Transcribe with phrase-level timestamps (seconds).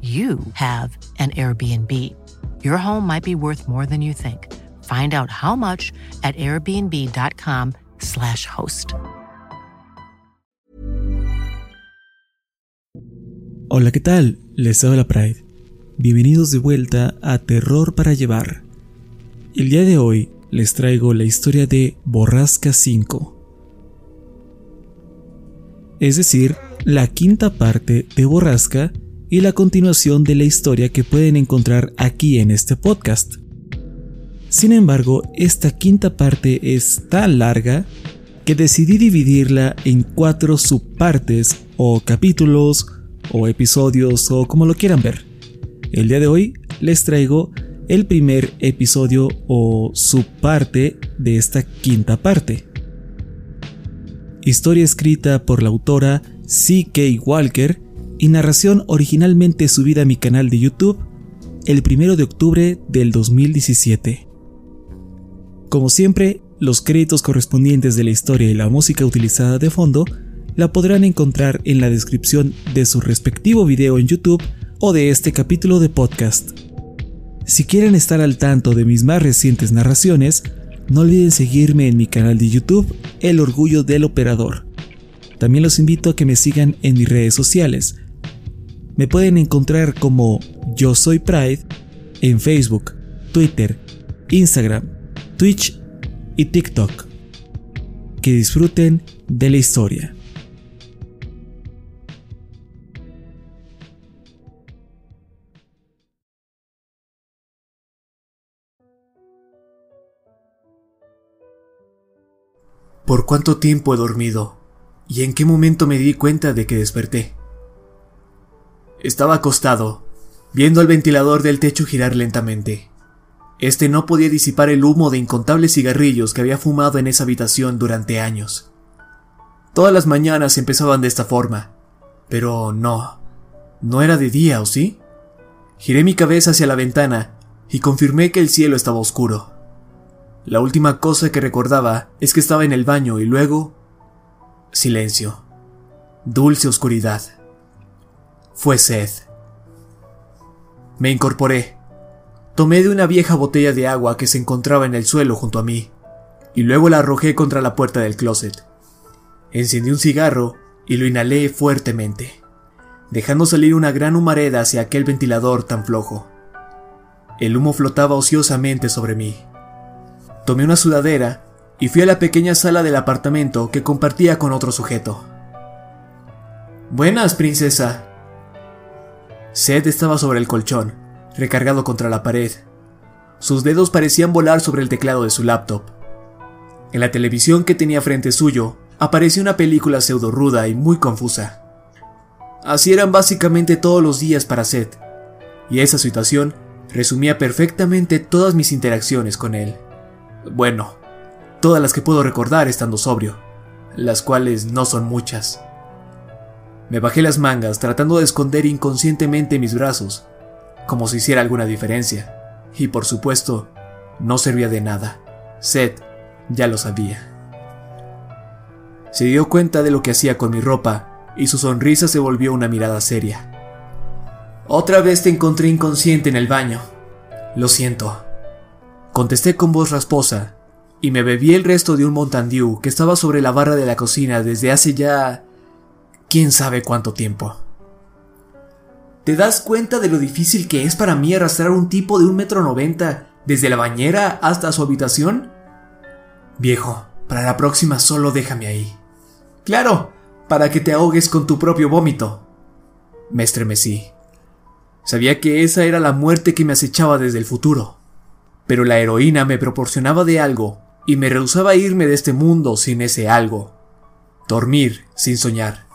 [0.00, 2.14] you have an Airbnb.
[2.62, 4.46] Your home might be worth more than you think.
[4.84, 8.94] Find out how much at airbnb.com/slash host.
[13.70, 14.38] Hola, ¿qué tal?
[14.54, 15.44] Les habla Pride.
[15.98, 18.62] Bienvenidos de vuelta a Terror para Llevar.
[19.54, 23.34] El día de hoy les traigo la historia de Borrasca 5.
[26.00, 28.92] Es decir, la quinta parte de Borrasca
[29.30, 33.34] y la continuación de la historia que pueden encontrar aquí en este podcast.
[34.48, 37.84] Sin embargo, esta quinta parte es tan larga
[38.46, 42.86] que decidí dividirla en cuatro subpartes o capítulos
[43.30, 45.26] o episodios o como lo quieran ver.
[45.92, 47.50] El día de hoy les traigo
[47.88, 52.64] el primer episodio o subparte de esta quinta parte.
[54.42, 57.02] Historia escrita por la autora C.K.
[57.26, 57.87] Walker
[58.18, 60.98] y narración originalmente subida a mi canal de YouTube
[61.66, 64.26] el 1 de octubre del 2017.
[65.68, 70.04] Como siempre, los créditos correspondientes de la historia y la música utilizada de fondo
[70.56, 74.42] la podrán encontrar en la descripción de su respectivo video en YouTube
[74.80, 76.58] o de este capítulo de podcast.
[77.46, 80.42] Si quieren estar al tanto de mis más recientes narraciones,
[80.88, 84.66] no olviden seguirme en mi canal de YouTube El Orgullo del Operador.
[85.38, 87.96] También los invito a que me sigan en mis redes sociales,
[88.98, 90.40] me pueden encontrar como
[90.74, 91.60] Yo Soy Pride
[92.20, 92.94] en Facebook,
[93.30, 93.78] Twitter,
[94.28, 94.90] Instagram,
[95.36, 95.80] Twitch
[96.36, 97.06] y TikTok.
[98.20, 100.16] Que disfruten de la historia.
[113.06, 114.58] ¿Por cuánto tiempo he dormido?
[115.06, 117.37] ¿Y en qué momento me di cuenta de que desperté?
[119.00, 120.02] Estaba acostado,
[120.52, 122.90] viendo el ventilador del techo girar lentamente.
[123.60, 127.78] Este no podía disipar el humo de incontables cigarrillos que había fumado en esa habitación
[127.78, 128.72] durante años.
[129.72, 131.70] Todas las mañanas empezaban de esta forma,
[132.28, 133.20] pero no,
[133.80, 134.98] no era de día, ¿o sí?
[135.78, 137.38] Giré mi cabeza hacia la ventana
[137.70, 139.52] y confirmé que el cielo estaba oscuro.
[140.44, 143.74] La última cosa que recordaba es que estaba en el baño y luego...
[144.72, 145.44] silencio.
[146.24, 147.37] Dulce oscuridad
[148.58, 149.08] fue sed.
[150.98, 151.76] Me incorporé.
[152.56, 155.62] Tomé de una vieja botella de agua que se encontraba en el suelo junto a
[155.62, 155.92] mí,
[156.56, 158.64] y luego la arrojé contra la puerta del closet.
[159.52, 160.56] Encendí un cigarro
[160.88, 162.42] y lo inhalé fuertemente,
[163.12, 166.26] dejando salir una gran humareda hacia aquel ventilador tan flojo.
[167.38, 169.36] El humo flotaba ociosamente sobre mí.
[170.46, 171.44] Tomé una sudadera
[171.78, 175.24] y fui a la pequeña sala del apartamento que compartía con otro sujeto.
[176.90, 178.07] Buenas, princesa,
[179.52, 180.94] Seth estaba sobre el colchón,
[181.36, 182.52] recargado contra la pared.
[183.38, 185.82] Sus dedos parecían volar sobre el teclado de su laptop.
[186.92, 191.62] En la televisión que tenía frente suyo aparecía una película pseudo ruda y muy confusa.
[192.64, 194.98] Así eran básicamente todos los días para Seth,
[195.70, 196.54] y esa situación
[196.92, 199.76] resumía perfectamente todas mis interacciones con él.
[200.50, 200.96] Bueno,
[201.60, 203.36] todas las que puedo recordar estando sobrio,
[203.96, 205.60] las cuales no son muchas.
[206.90, 210.26] Me bajé las mangas tratando de esconder inconscientemente mis brazos,
[210.86, 212.34] como si hiciera alguna diferencia.
[212.76, 213.68] Y por supuesto,
[214.20, 215.20] no servía de nada.
[215.60, 216.00] Seth
[216.48, 217.28] ya lo sabía.
[219.10, 222.52] Se dio cuenta de lo que hacía con mi ropa y su sonrisa se volvió
[222.52, 223.50] una mirada seria.
[224.66, 226.80] Otra vez te encontré inconsciente en el baño.
[227.56, 228.24] Lo siento.
[229.12, 230.54] Contesté con voz rasposa
[231.00, 233.86] y me bebí el resto de un Mountain Dew que estaba sobre la barra de
[233.86, 235.44] la cocina desde hace ya...
[236.28, 237.56] quién sabe cuánto tiempo.
[239.24, 242.26] ¿Te das cuenta de lo difícil que es para mí arrastrar a un tipo de
[242.26, 245.50] un metro noventa desde la bañera hasta su habitación?
[246.58, 248.96] Viejo, para la próxima solo déjame ahí.
[249.64, 250.12] Claro,
[250.48, 252.46] para que te ahogues con tu propio vómito.
[253.30, 254.10] Me estremecí.
[255.04, 257.98] Sabía que esa era la muerte que me acechaba desde el futuro.
[258.66, 263.02] Pero la heroína me proporcionaba de algo y me rehusaba irme de este mundo sin
[263.02, 263.74] ese algo.
[264.48, 265.87] Dormir sin soñar.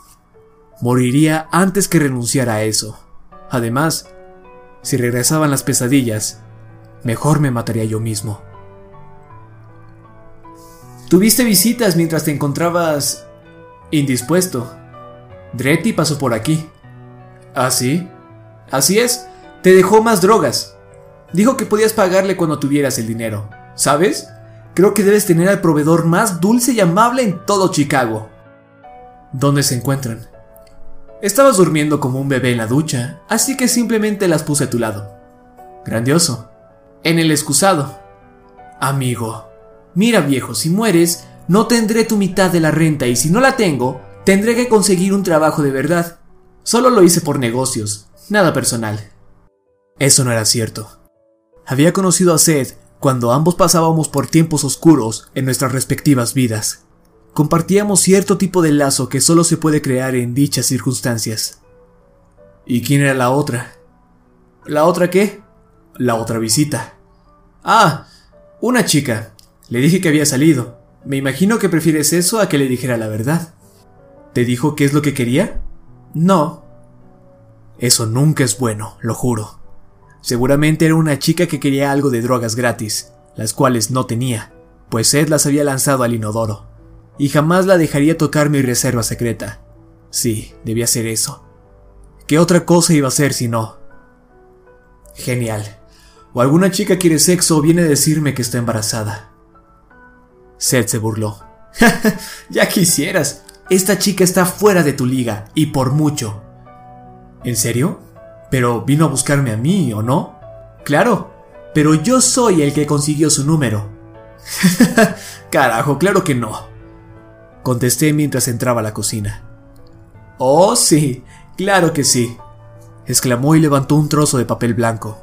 [0.83, 3.00] Moriría antes que renunciar a eso.
[3.50, 4.09] Además,
[4.81, 6.41] si regresaban las pesadillas,
[7.03, 8.41] mejor me mataría yo mismo.
[11.07, 13.25] Tuviste visitas mientras te encontrabas
[13.91, 14.75] indispuesto.
[15.53, 16.68] Dretti pasó por aquí.
[17.56, 18.09] ¿Ah, sí?
[18.69, 19.25] Así es,
[19.62, 20.75] te dejó más drogas.
[21.31, 23.50] Dijo que podías pagarle cuando tuvieras el dinero.
[23.75, 24.27] ¿Sabes?
[24.74, 28.29] Creo que debes tener al proveedor más dulce y amable en todo Chicago.
[29.31, 30.32] ¿Dónde se encuentran?
[31.23, 34.77] Estabas durmiendo como un bebé en la ducha, así que simplemente las puse a tu
[34.77, 35.09] lado.
[35.85, 36.49] Grandioso.
[37.05, 37.97] En el excusado.
[38.81, 39.47] Amigo.
[39.95, 43.55] Mira viejo, si mueres, no tendré tu mitad de la renta y si no la
[43.55, 46.19] tengo, tendré que conseguir un trabajo de verdad.
[46.63, 48.99] Solo lo hice por negocios, nada personal.
[49.99, 50.89] Eso no era cierto.
[51.65, 56.83] Había conocido a Seth cuando ambos pasábamos por tiempos oscuros en nuestras respectivas vidas.
[57.33, 61.62] Compartíamos cierto tipo de lazo que solo se puede crear en dichas circunstancias.
[62.65, 63.74] ¿Y quién era la otra?
[64.65, 65.41] ¿La otra qué?
[65.97, 66.94] La otra visita.
[67.63, 68.07] Ah,
[68.62, 69.33] una chica.
[69.69, 70.77] Le dije que había salido.
[71.06, 73.56] Me imagino que prefieres eso a que le dijera la verdad.
[74.33, 75.62] ¿Te dijo qué es lo que quería?
[76.13, 76.63] No.
[77.79, 79.59] Eso nunca es bueno, lo juro.
[80.21, 84.53] Seguramente era una chica que quería algo de drogas gratis, las cuales no tenía,
[84.89, 86.72] pues Ed las había lanzado al inodoro.
[87.18, 89.62] Y jamás la dejaría tocar mi reserva secreta.
[90.10, 91.44] Sí, debía ser eso.
[92.27, 93.77] ¿Qué otra cosa iba a ser si no?
[95.15, 95.80] Genial.
[96.33, 99.31] O alguna chica quiere sexo o viene a decirme que está embarazada.
[100.57, 101.44] Seth se burló.
[102.50, 103.44] ya quisieras.
[103.69, 106.42] Esta chica está fuera de tu liga, y por mucho.
[107.44, 108.00] ¿En serio?
[108.51, 110.39] Pero vino a buscarme a mí, ¿o no?
[110.83, 111.33] Claro,
[111.74, 113.89] pero yo soy el que consiguió su número.
[115.50, 116.72] Carajo, claro que no.
[117.63, 119.44] Contesté mientras entraba a la cocina.
[120.38, 121.24] Oh, sí,
[121.56, 122.38] claro que sí,
[123.06, 125.18] exclamó y levantó un trozo de papel blanco.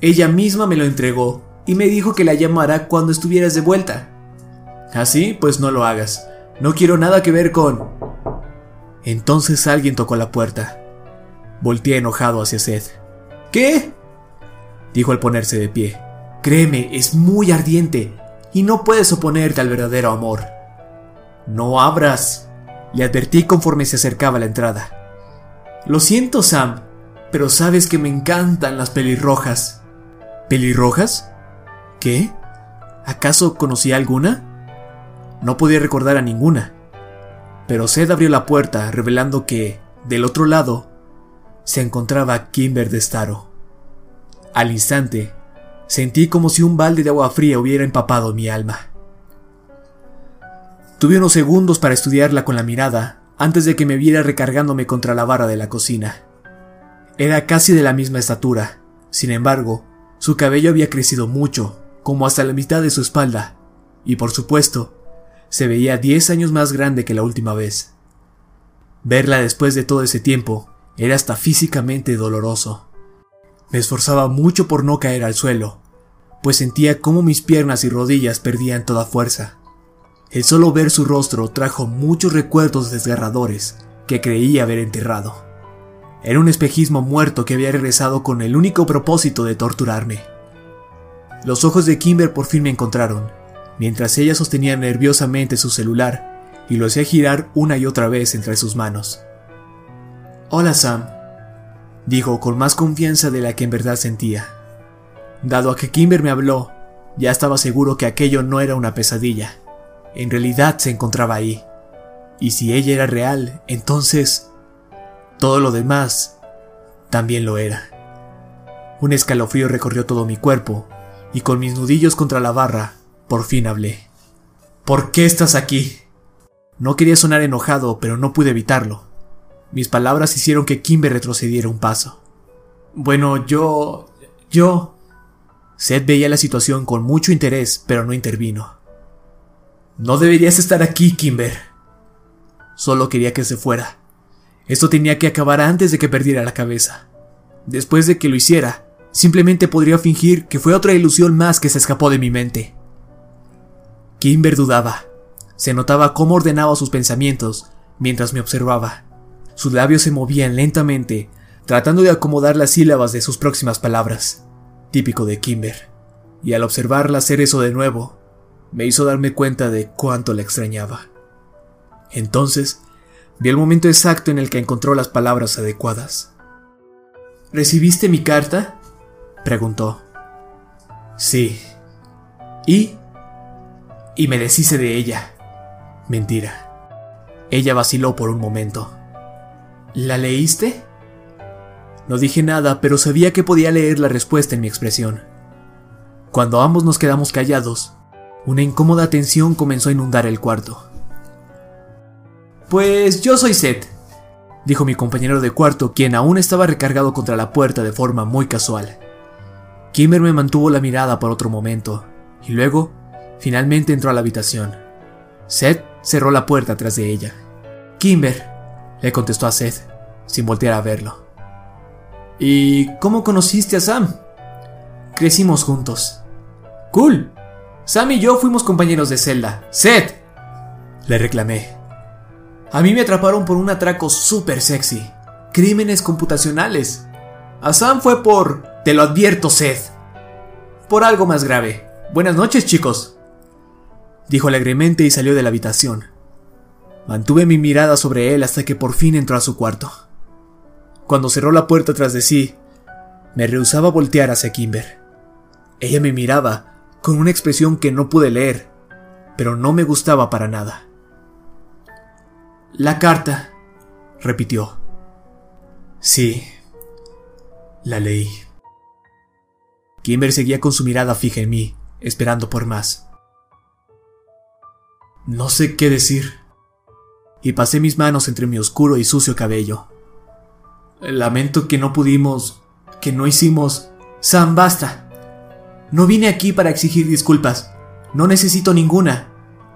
[0.00, 4.10] Ella misma me lo entregó y me dijo que la llamara cuando estuvieras de vuelta.
[4.94, 6.28] Así, ¿Ah, pues no lo hagas.
[6.60, 7.90] No quiero nada que ver con...
[9.04, 10.80] Entonces alguien tocó la puerta.
[11.60, 12.90] Volteé enojado hacia Seth.
[13.52, 13.92] ¿Qué?
[14.94, 15.98] dijo al ponerse de pie.
[16.42, 18.14] Créeme, es muy ardiente
[18.52, 20.55] y no puedes oponerte al verdadero amor.
[21.46, 22.48] No abras,
[22.92, 24.90] le advertí conforme se acercaba la entrada.
[25.86, 26.82] Lo siento, Sam,
[27.30, 29.82] pero sabes que me encantan las pelirrojas.
[30.48, 31.30] ¿Pelirrojas?
[32.00, 32.32] ¿Qué?
[33.04, 34.42] ¿Acaso conocí alguna?
[35.42, 36.72] No podía recordar a ninguna.
[37.68, 40.88] Pero Seth abrió la puerta, revelando que, del otro lado,
[41.64, 43.48] se encontraba Kimber de Staro.
[44.54, 45.32] Al instante,
[45.86, 48.90] sentí como si un balde de agua fría hubiera empapado mi alma.
[50.98, 55.14] Tuve unos segundos para estudiarla con la mirada antes de que me viera recargándome contra
[55.14, 56.24] la barra de la cocina.
[57.18, 59.84] Era casi de la misma estatura, sin embargo,
[60.18, 63.56] su cabello había crecido mucho, como hasta la mitad de su espalda,
[64.06, 64.94] y por supuesto,
[65.50, 67.92] se veía diez años más grande que la última vez.
[69.04, 72.88] Verla después de todo ese tiempo era hasta físicamente doloroso.
[73.70, 75.78] Me esforzaba mucho por no caer al suelo,
[76.42, 79.58] pues sentía cómo mis piernas y rodillas perdían toda fuerza.
[80.30, 83.76] El solo ver su rostro trajo muchos recuerdos desgarradores
[84.08, 85.44] que creía haber enterrado.
[86.24, 90.20] Era un espejismo muerto que había regresado con el único propósito de torturarme.
[91.44, 93.30] Los ojos de Kimber por fin me encontraron,
[93.78, 98.56] mientras ella sostenía nerviosamente su celular y lo hacía girar una y otra vez entre
[98.56, 99.20] sus manos.
[100.50, 101.06] Hola Sam,
[102.06, 104.48] dijo con más confianza de la que en verdad sentía.
[105.44, 106.72] Dado a que Kimber me habló,
[107.16, 109.54] ya estaba seguro que aquello no era una pesadilla.
[110.16, 111.62] En realidad se encontraba ahí.
[112.40, 114.50] Y si ella era real, entonces...
[115.38, 116.38] Todo lo demás
[117.10, 117.90] también lo era.
[119.02, 120.88] Un escalofrío recorrió todo mi cuerpo
[121.34, 122.94] y con mis nudillos contra la barra,
[123.28, 124.08] por fin hablé.
[124.86, 125.98] ¿Por qué estás aquí?
[126.78, 129.04] No quería sonar enojado, pero no pude evitarlo.
[129.72, 132.22] Mis palabras hicieron que Kimber retrocediera un paso.
[132.94, 134.08] Bueno, yo...
[134.50, 134.96] yo...
[135.76, 138.75] Seth veía la situación con mucho interés, pero no intervino.
[139.98, 141.54] No deberías estar aquí, Kimber.
[142.76, 143.98] Solo quería que se fuera.
[144.68, 147.08] Esto tenía que acabar antes de que perdiera la cabeza.
[147.66, 151.78] Después de que lo hiciera, simplemente podría fingir que fue otra ilusión más que se
[151.78, 152.74] escapó de mi mente.
[154.18, 155.04] Kimber dudaba.
[155.56, 159.04] Se notaba cómo ordenaba sus pensamientos mientras me observaba.
[159.54, 161.30] Sus labios se movían lentamente,
[161.64, 164.44] tratando de acomodar las sílabas de sus próximas palabras,
[164.90, 165.88] típico de Kimber.
[166.42, 168.15] Y al observarla hacer eso de nuevo,
[168.76, 171.06] me hizo darme cuenta de cuánto la extrañaba.
[172.12, 172.82] Entonces,
[173.38, 176.34] vi el momento exacto en el que encontró las palabras adecuadas.
[177.54, 178.78] ¿Recibiste mi carta?
[179.46, 180.02] preguntó.
[181.16, 181.58] Sí.
[182.66, 182.96] ¿Y?
[184.14, 185.32] Y me deshice de ella.
[186.10, 187.46] Mentira.
[187.50, 188.90] Ella vaciló por un momento.
[189.94, 190.84] ¿La leíste?
[192.08, 195.22] No dije nada, pero sabía que podía leer la respuesta en mi expresión.
[196.30, 197.96] Cuando ambos nos quedamos callados,
[198.46, 200.88] una incómoda tensión comenzó a inundar el cuarto.
[202.68, 203.86] Pues yo soy Seth,
[204.64, 208.46] dijo mi compañero de cuarto, quien aún estaba recargado contra la puerta de forma muy
[208.46, 208.98] casual.
[209.92, 212.04] Kimber me mantuvo la mirada por otro momento,
[212.46, 212.90] y luego,
[213.38, 214.74] finalmente entró a la habitación.
[215.46, 217.34] Seth cerró la puerta tras de ella.
[217.98, 218.46] Kimber,
[219.00, 219.88] le contestó a Seth,
[220.26, 221.24] sin voltear a verlo.
[222.38, 224.14] ¿Y cómo conociste a Sam?
[225.14, 226.20] Crecimos juntos.
[226.92, 227.32] Cool.
[227.86, 229.62] Sam y yo fuimos compañeros de celda.
[229.70, 230.16] Seth,
[231.06, 231.76] le reclamé.
[232.72, 235.08] A mí me atraparon por un atraco súper sexy.
[235.52, 237.06] Crímenes computacionales.
[237.62, 238.66] A Sam fue por...
[238.84, 239.92] Te lo advierto, Seth.
[240.88, 241.88] Por algo más grave.
[242.12, 243.18] Buenas noches, chicos.
[244.28, 246.06] Dijo alegremente y salió de la habitación.
[247.06, 249.92] Mantuve mi mirada sobre él hasta que por fin entró a su cuarto.
[251.06, 252.56] Cuando cerró la puerta tras de sí,
[253.36, 254.98] me rehusaba voltear hacia Kimber.
[255.78, 258.70] Ella me miraba con una expresión que no pude leer,
[259.36, 260.86] pero no me gustaba para nada.
[262.72, 263.52] La carta,
[264.20, 264.78] repitió.
[266.00, 266.46] Sí,
[267.84, 268.28] la leí.
[270.02, 273.08] Kimber seguía con su mirada fija en mí, esperando por más.
[275.26, 276.34] No sé qué decir.
[277.42, 279.88] Y pasé mis manos entre mi oscuro y sucio cabello.
[281.00, 282.62] Lamento que no pudimos,
[283.00, 283.90] que no hicimos...
[284.20, 285.05] Sam, basta.
[285.90, 287.70] No vine aquí para exigir disculpas.
[288.12, 289.28] No necesito ninguna.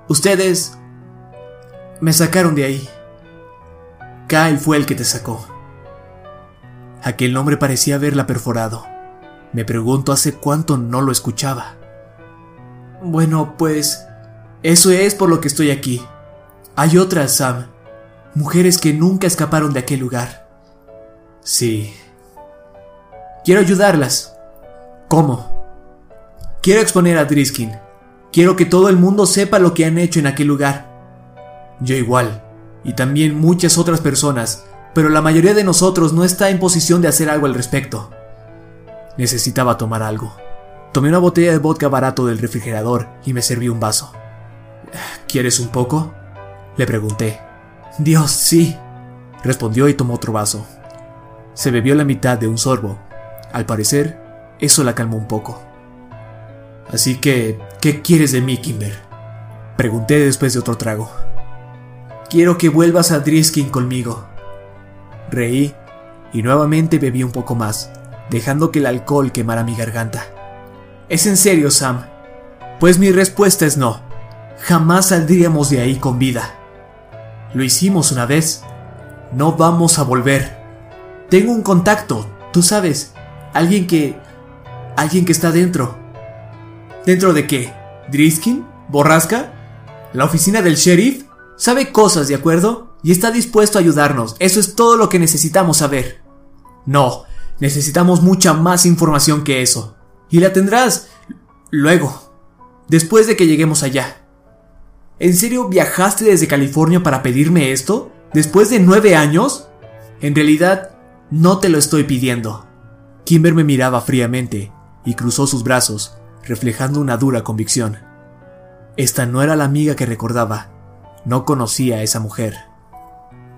[0.08, 0.76] Ustedes
[2.00, 2.88] me sacaron de ahí.
[4.26, 5.46] Kyle fue el que te sacó.
[7.02, 8.86] Aquel nombre parecía haberla perforado.
[9.52, 11.74] Me pregunto hace cuánto no lo escuchaba.
[13.02, 14.06] Bueno, pues...
[14.62, 16.02] Eso es por lo que estoy aquí.
[16.76, 17.66] Hay otras, Sam.
[18.34, 20.48] Mujeres que nunca escaparon de aquel lugar.
[21.40, 21.94] Sí.
[23.44, 24.36] Quiero ayudarlas.
[25.08, 25.59] ¿Cómo?
[26.62, 27.72] Quiero exponer a Driskin.
[28.32, 30.90] Quiero que todo el mundo sepa lo que han hecho en aquel lugar.
[31.80, 32.44] Yo igual,
[32.84, 37.08] y también muchas otras personas, pero la mayoría de nosotros no está en posición de
[37.08, 38.10] hacer algo al respecto.
[39.16, 40.36] Necesitaba tomar algo.
[40.92, 44.12] Tomé una botella de vodka barato del refrigerador y me serví un vaso.
[45.28, 46.12] ¿Quieres un poco?
[46.76, 47.40] Le pregunté.
[47.96, 48.76] Dios, sí,
[49.42, 50.66] respondió y tomó otro vaso.
[51.54, 52.98] Se bebió la mitad de un sorbo.
[53.50, 54.20] Al parecer,
[54.58, 55.69] eso la calmó un poco.
[56.92, 58.98] Así que, ¿qué quieres de mí, Kimber?
[59.76, 61.10] Pregunté después de otro trago.
[62.28, 64.26] Quiero que vuelvas a Driskin conmigo.
[65.30, 65.74] Reí
[66.32, 67.92] y nuevamente bebí un poco más,
[68.28, 70.24] dejando que el alcohol quemara mi garganta.
[71.08, 72.06] ¿Es en serio, Sam?
[72.78, 74.00] Pues mi respuesta es no.
[74.60, 76.54] Jamás saldríamos de ahí con vida.
[77.54, 78.62] Lo hicimos una vez.
[79.32, 80.58] No vamos a volver.
[81.28, 83.12] Tengo un contacto, tú sabes.
[83.52, 84.16] Alguien que...
[84.96, 85.99] Alguien que está dentro.
[87.10, 87.72] ¿Dentro de qué?
[88.08, 88.64] ¿Driskin?
[88.88, 89.52] ¿Borrasca?
[90.12, 91.24] ¿La oficina del sheriff?
[91.56, 92.94] Sabe cosas, ¿de acuerdo?
[93.02, 94.36] Y está dispuesto a ayudarnos.
[94.38, 96.22] Eso es todo lo que necesitamos saber.
[96.86, 97.24] No,
[97.58, 99.96] necesitamos mucha más información que eso.
[100.30, 101.08] Y la tendrás
[101.70, 102.32] luego,
[102.86, 104.24] después de que lleguemos allá.
[105.18, 108.12] ¿En serio viajaste desde California para pedirme esto?
[108.32, 109.66] ¿Después de nueve años?
[110.20, 110.92] En realidad,
[111.32, 112.68] no te lo estoy pidiendo.
[113.24, 114.70] Kimber me miraba fríamente
[115.04, 117.98] y cruzó sus brazos, reflejando una dura convicción.
[118.96, 120.68] Esta no era la amiga que recordaba.
[121.24, 122.56] No conocía a esa mujer.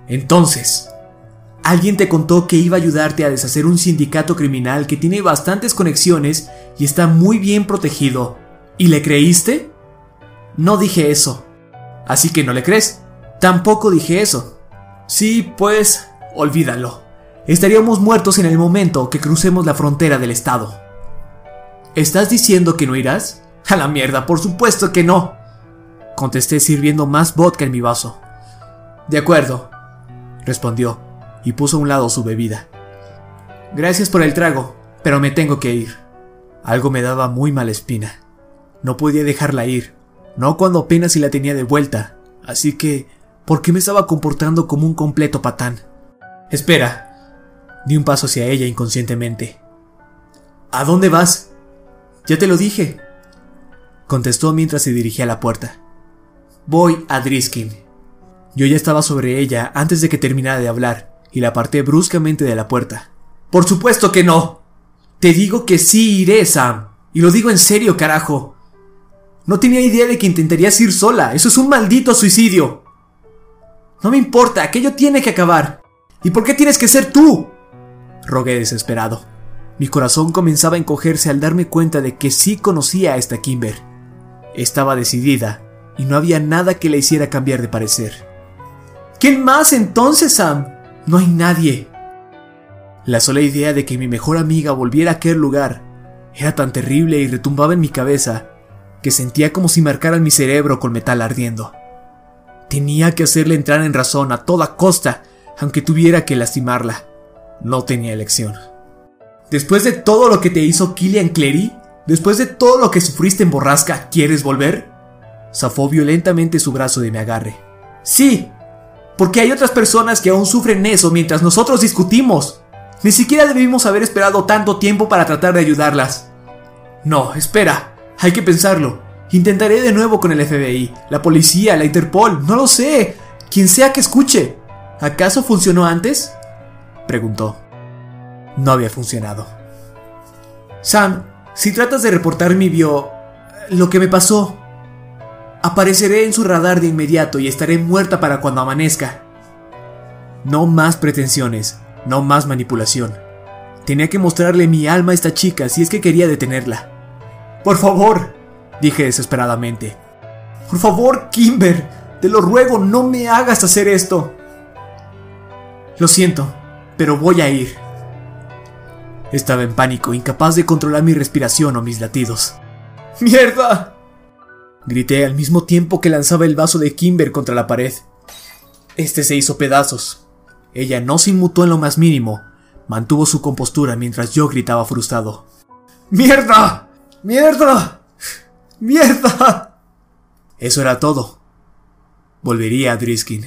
[0.08, 0.92] Entonces,
[1.62, 5.74] Alguien te contó que iba a ayudarte a deshacer un sindicato criminal que tiene bastantes
[5.74, 8.36] conexiones y está muy bien protegido.
[8.78, 9.70] ¿Y le creíste?
[10.56, 11.46] No dije eso.
[12.06, 13.02] Así que no le crees.
[13.40, 14.58] Tampoco dije eso.
[15.06, 17.02] Sí, pues, olvídalo.
[17.46, 20.81] Estaríamos muertos en el momento que crucemos la frontera del estado.
[21.94, 23.42] ¿Estás diciendo que no irás?
[23.68, 25.34] A la mierda, por supuesto que no.
[26.16, 28.18] Contesté sirviendo más vodka en mi vaso.
[29.08, 29.70] De acuerdo,
[30.46, 30.98] respondió,
[31.44, 32.68] y puso a un lado su bebida.
[33.74, 35.96] Gracias por el trago, pero me tengo que ir.
[36.64, 38.20] Algo me daba muy mala espina.
[38.82, 39.94] No podía dejarla ir,
[40.36, 43.06] no cuando apenas si la tenía de vuelta, así que,
[43.44, 45.80] ¿por qué me estaba comportando como un completo patán?
[46.50, 47.08] Espera.
[47.84, 49.60] Di un paso hacia ella inconscientemente.
[50.70, 51.51] ¿A dónde vas?
[52.26, 52.98] Ya te lo dije,
[54.06, 55.80] contestó mientras se dirigía a la puerta.
[56.66, 57.72] Voy a Driskin.
[58.54, 62.44] Yo ya estaba sobre ella antes de que terminara de hablar y la aparté bruscamente
[62.44, 63.10] de la puerta.
[63.50, 64.62] Por supuesto que no.
[65.18, 66.88] Te digo que sí iré, Sam.
[67.12, 68.56] Y lo digo en serio, carajo.
[69.46, 71.34] No tenía idea de que intentarías ir sola.
[71.34, 72.84] Eso es un maldito suicidio.
[74.02, 75.82] No me importa, aquello tiene que acabar.
[76.22, 77.48] ¿Y por qué tienes que ser tú?
[78.26, 79.31] Rogué desesperado.
[79.78, 83.76] Mi corazón comenzaba a encogerse al darme cuenta de que sí conocía a esta Kimber.
[84.54, 85.62] Estaba decidida
[85.96, 88.26] y no había nada que le hiciera cambiar de parecer.
[89.18, 90.66] ¿Quién más entonces, Sam?
[91.06, 91.88] No hay nadie.
[93.04, 95.82] La sola idea de que mi mejor amiga volviera a aquel lugar
[96.34, 98.48] era tan terrible y retumbaba en mi cabeza
[99.02, 101.72] que sentía como si marcaran mi cerebro con metal ardiendo.
[102.70, 105.22] Tenía que hacerle entrar en razón a toda costa,
[105.58, 107.04] aunque tuviera que lastimarla.
[107.60, 108.54] No tenía elección.
[109.52, 111.74] Después de todo lo que te hizo Killian Clery,
[112.06, 114.88] después de todo lo que sufriste en Borrasca, ¿quieres volver?
[115.54, 117.54] Zafó violentamente su brazo de mi agarre.
[118.02, 118.50] Sí,
[119.18, 122.62] porque hay otras personas que aún sufren eso mientras nosotros discutimos.
[123.02, 126.30] Ni siquiera debimos haber esperado tanto tiempo para tratar de ayudarlas.
[127.04, 129.02] No, espera, hay que pensarlo.
[129.32, 133.18] Intentaré de nuevo con el FBI, la policía, la Interpol, no lo sé.
[133.50, 134.56] Quien sea que escuche.
[134.98, 136.32] ¿Acaso funcionó antes?
[137.06, 137.58] Preguntó.
[138.56, 139.46] No había funcionado.
[140.80, 143.10] Sam, si tratas de reportar mi bio...
[143.70, 144.56] lo que me pasó,
[145.64, 149.22] Apareceré en su radar de inmediato y estaré muerta para cuando amanezca.
[150.42, 153.14] No más pretensiones, no más manipulación.
[153.86, 157.60] Tenía que mostrarle mi alma a esta chica si es que quería detenerla.
[157.62, 158.34] Por favor,
[158.80, 159.96] dije desesperadamente.
[160.68, 161.88] Por favor, Kimber,
[162.20, 164.34] te lo ruego, no me hagas hacer esto.
[165.98, 166.52] Lo siento,
[166.96, 167.76] pero voy a ir.
[169.32, 172.54] Estaba en pánico, incapaz de controlar mi respiración o mis latidos.
[173.20, 173.96] ¡Mierda!
[174.86, 177.92] Grité al mismo tiempo que lanzaba el vaso de Kimber contra la pared.
[178.96, 180.26] Este se hizo pedazos.
[180.74, 182.42] Ella no se inmutó en lo más mínimo.
[182.88, 185.46] Mantuvo su compostura mientras yo gritaba frustrado.
[186.10, 186.88] ¡Mierda!
[187.22, 188.02] ¡Mierda!
[188.80, 189.78] ¡Mierda!
[190.58, 191.38] Eso era todo.
[192.42, 193.46] Volvería a Driskin.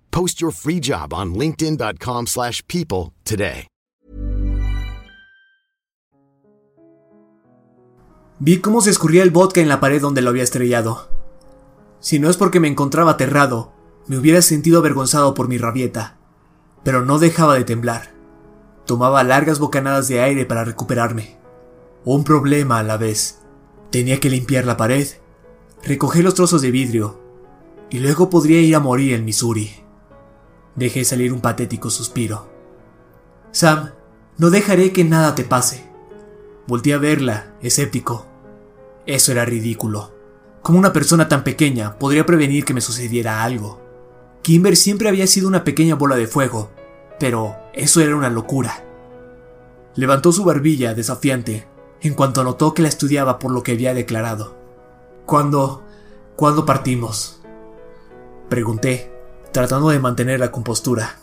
[0.11, 3.67] Post your free job on linkedin.com/people today.
[8.43, 11.09] Vi cómo se escurría el vodka en la pared donde lo había estrellado.
[11.99, 13.71] Si no es porque me encontraba aterrado,
[14.07, 16.17] me hubiera sentido avergonzado por mi rabieta,
[16.83, 18.15] pero no dejaba de temblar.
[18.87, 21.37] Tomaba largas bocanadas de aire para recuperarme.
[22.03, 23.41] Un problema a la vez.
[23.91, 25.07] Tenía que limpiar la pared,
[25.83, 27.21] recoger los trozos de vidrio,
[27.91, 29.80] y luego podría ir a morir en Missouri.
[30.75, 32.49] Dejé salir un patético suspiro.
[33.51, 33.91] Sam,
[34.37, 35.85] no dejaré que nada te pase.
[36.67, 38.25] Volté a verla, escéptico.
[39.05, 40.13] Eso era ridículo.
[40.61, 43.81] ¿Cómo una persona tan pequeña podría prevenir que me sucediera algo?
[44.41, 46.71] Kimber siempre había sido una pequeña bola de fuego,
[47.19, 48.83] pero eso era una locura.
[49.95, 51.67] Levantó su barbilla desafiante
[52.01, 54.55] en cuanto notó que la estudiaba por lo que había declarado.
[55.25, 55.83] ¿Cuándo...
[56.35, 57.41] cuándo partimos?
[58.49, 59.10] Pregunté,
[59.51, 61.17] tratando de mantener la compostura.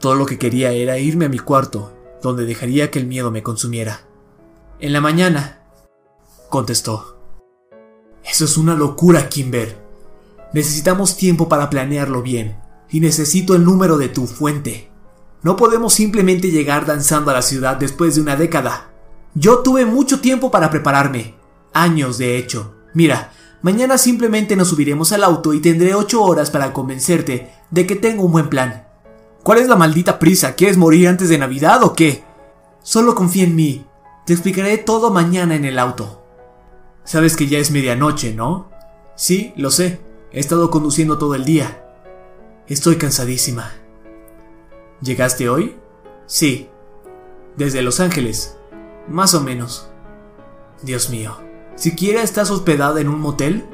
[0.00, 3.42] Todo lo que quería era irme a mi cuarto, donde dejaría que el miedo me
[3.42, 4.00] consumiera.
[4.80, 5.60] En la mañana,
[6.48, 7.18] contestó.
[8.24, 9.80] Eso es una locura, Kimber.
[10.52, 12.56] Necesitamos tiempo para planearlo bien,
[12.90, 14.90] y necesito el número de tu fuente.
[15.42, 18.92] No podemos simplemente llegar danzando a la ciudad después de una década.
[19.34, 21.34] Yo tuve mucho tiempo para prepararme.
[21.72, 22.74] Años, de hecho.
[22.94, 27.96] Mira, mañana simplemente nos subiremos al auto y tendré ocho horas para convencerte de que
[27.96, 28.86] tengo un buen plan.
[29.42, 30.54] ¿Cuál es la maldita prisa?
[30.54, 32.22] ¿Quieres morir antes de Navidad o qué?
[32.82, 33.86] Solo confía en mí.
[34.26, 36.22] Te explicaré todo mañana en el auto.
[37.04, 38.70] Sabes que ya es medianoche, ¿no?
[39.16, 40.00] Sí, lo sé.
[40.30, 41.84] He estado conduciendo todo el día.
[42.68, 43.72] Estoy cansadísima.
[45.00, 45.76] ¿Llegaste hoy?
[46.26, 46.68] Sí.
[47.56, 48.56] Desde Los Ángeles.
[49.08, 49.90] Más o menos.
[50.82, 51.51] Dios mío.
[51.82, 53.64] ¿Siquiera estás hospedada en un motel?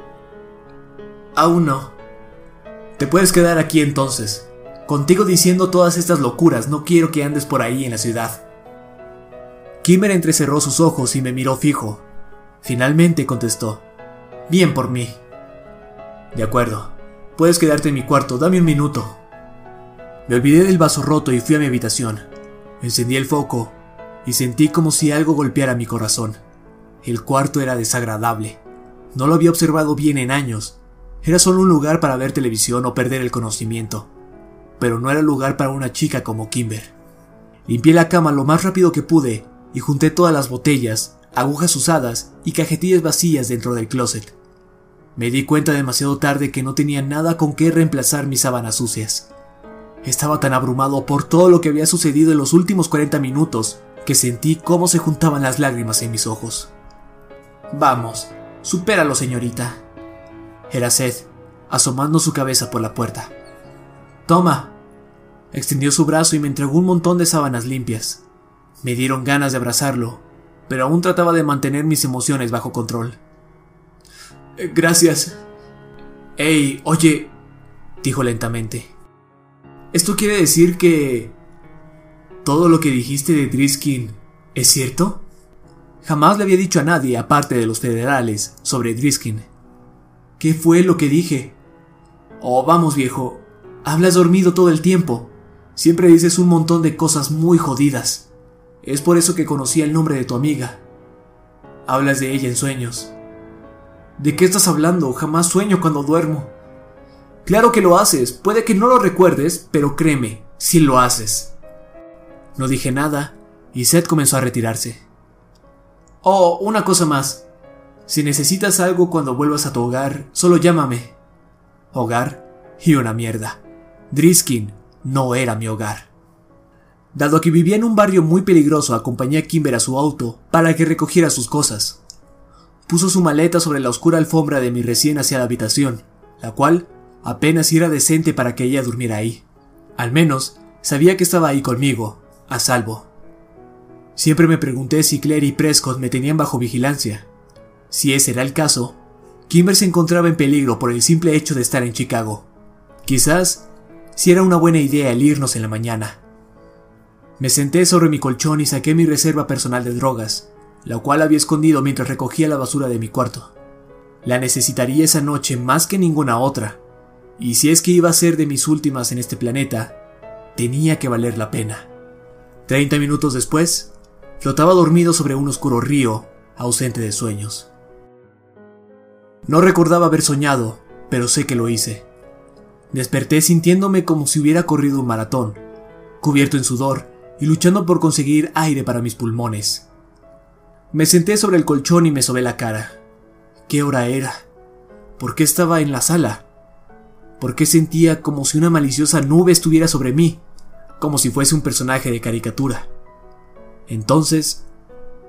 [1.35, 1.91] Aún no.
[2.97, 4.49] Te puedes quedar aquí entonces.
[4.87, 8.47] Contigo diciendo todas estas locuras, no quiero que andes por ahí en la ciudad.
[9.83, 12.01] Kimmer entrecerró sus ojos y me miró fijo.
[12.61, 13.79] Finalmente contestó.
[14.49, 15.13] Bien por mí.
[16.35, 16.93] De acuerdo.
[17.37, 19.19] Puedes quedarte en mi cuarto, dame un minuto.
[20.27, 22.21] Me olvidé del vaso roto y fui a mi habitación.
[22.81, 23.71] Encendí el foco
[24.25, 26.48] y sentí como si algo golpeara mi corazón.
[27.03, 28.59] El cuarto era desagradable.
[29.15, 30.79] No lo había observado bien en años.
[31.23, 34.07] Era solo un lugar para ver televisión o perder el conocimiento.
[34.79, 36.93] Pero no era lugar para una chica como Kimber.
[37.67, 42.33] Limpié la cama lo más rápido que pude y junté todas las botellas, agujas usadas
[42.43, 44.33] y cajetillas vacías dentro del closet.
[45.15, 49.31] Me di cuenta demasiado tarde que no tenía nada con qué reemplazar mis sábanas sucias.
[50.03, 54.15] Estaba tan abrumado por todo lo que había sucedido en los últimos 40 minutos que
[54.15, 56.69] sentí cómo se juntaban las lágrimas en mis ojos.
[57.73, 58.27] Vamos,
[58.61, 59.75] supéralo, señorita.
[60.71, 61.27] Era Seth,
[61.69, 63.29] asomando su cabeza por la puerta.
[64.25, 64.71] Toma.
[65.51, 68.23] Extendió su brazo y me entregó un montón de sábanas limpias.
[68.83, 70.19] Me dieron ganas de abrazarlo,
[70.67, 73.15] pero aún trataba de mantener mis emociones bajo control.
[74.57, 75.37] Eh, gracias.
[76.37, 77.29] Ey, oye,
[78.03, 78.87] dijo lentamente.
[79.91, 81.31] ¿Esto quiere decir que...
[82.45, 84.11] todo lo que dijiste de Driskin
[84.53, 85.21] es cierto?
[86.09, 89.43] Jamás le había dicho a nadie, aparte de los federales, sobre Driskin.
[90.39, 91.53] ¿Qué fue lo que dije?
[92.41, 93.39] Oh, vamos viejo,
[93.85, 95.29] hablas dormido todo el tiempo.
[95.75, 98.31] Siempre dices un montón de cosas muy jodidas.
[98.81, 100.79] Es por eso que conocí el nombre de tu amiga.
[101.85, 103.13] Hablas de ella en sueños.
[104.17, 105.13] ¿De qué estás hablando?
[105.13, 106.49] Jamás sueño cuando duermo.
[107.45, 111.53] Claro que lo haces, puede que no lo recuerdes, pero créeme, sí lo haces.
[112.57, 113.35] No dije nada,
[113.75, 115.08] y Seth comenzó a retirarse.
[116.21, 117.45] Oh, una cosa más.
[118.05, 121.13] Si necesitas algo cuando vuelvas a tu hogar, solo llámame.
[121.93, 122.45] Hogar
[122.83, 123.59] y una mierda.
[124.11, 126.09] Driskin no era mi hogar.
[127.13, 130.75] Dado que vivía en un barrio muy peligroso, acompañé a Kimber a su auto para
[130.75, 132.01] que recogiera sus cosas.
[132.87, 136.03] Puso su maleta sobre la oscura alfombra de mi recién hacia la habitación,
[136.41, 136.87] la cual
[137.23, 139.43] apenas era decente para que ella durmiera ahí.
[139.95, 143.08] Al menos sabía que estaba ahí conmigo, a salvo.
[144.19, 147.25] Siempre me pregunté si Claire y Prescott me tenían bajo vigilancia.
[147.87, 148.97] Si ese era el caso,
[149.47, 152.43] Kimber se encontraba en peligro por el simple hecho de estar en Chicago.
[153.05, 153.69] Quizás
[154.17, 156.19] si era una buena idea el irnos en la mañana.
[157.39, 160.49] Me senté sobre mi colchón y saqué mi reserva personal de drogas,
[160.83, 163.53] la cual había escondido mientras recogía la basura de mi cuarto.
[164.25, 166.77] La necesitaría esa noche más que ninguna otra,
[167.39, 169.95] y si es que iba a ser de mis últimas en este planeta,
[170.57, 171.87] tenía que valer la pena.
[172.67, 173.93] Treinta minutos después,
[174.39, 176.25] flotaba dormido sobre un oscuro río,
[176.57, 177.71] ausente de sueños.
[179.47, 182.05] No recordaba haber soñado, pero sé que lo hice.
[182.91, 185.55] Desperté sintiéndome como si hubiera corrido un maratón,
[186.21, 187.07] cubierto en sudor
[187.39, 189.87] y luchando por conseguir aire para mis pulmones.
[190.91, 192.91] Me senté sobre el colchón y me sobé la cara.
[193.67, 194.33] ¿Qué hora era?
[195.19, 196.45] ¿Por qué estaba en la sala?
[197.39, 200.39] ¿Por qué sentía como si una maliciosa nube estuviera sobre mí?
[200.99, 202.87] Como si fuese un personaje de caricatura.
[203.89, 204.63] Entonces,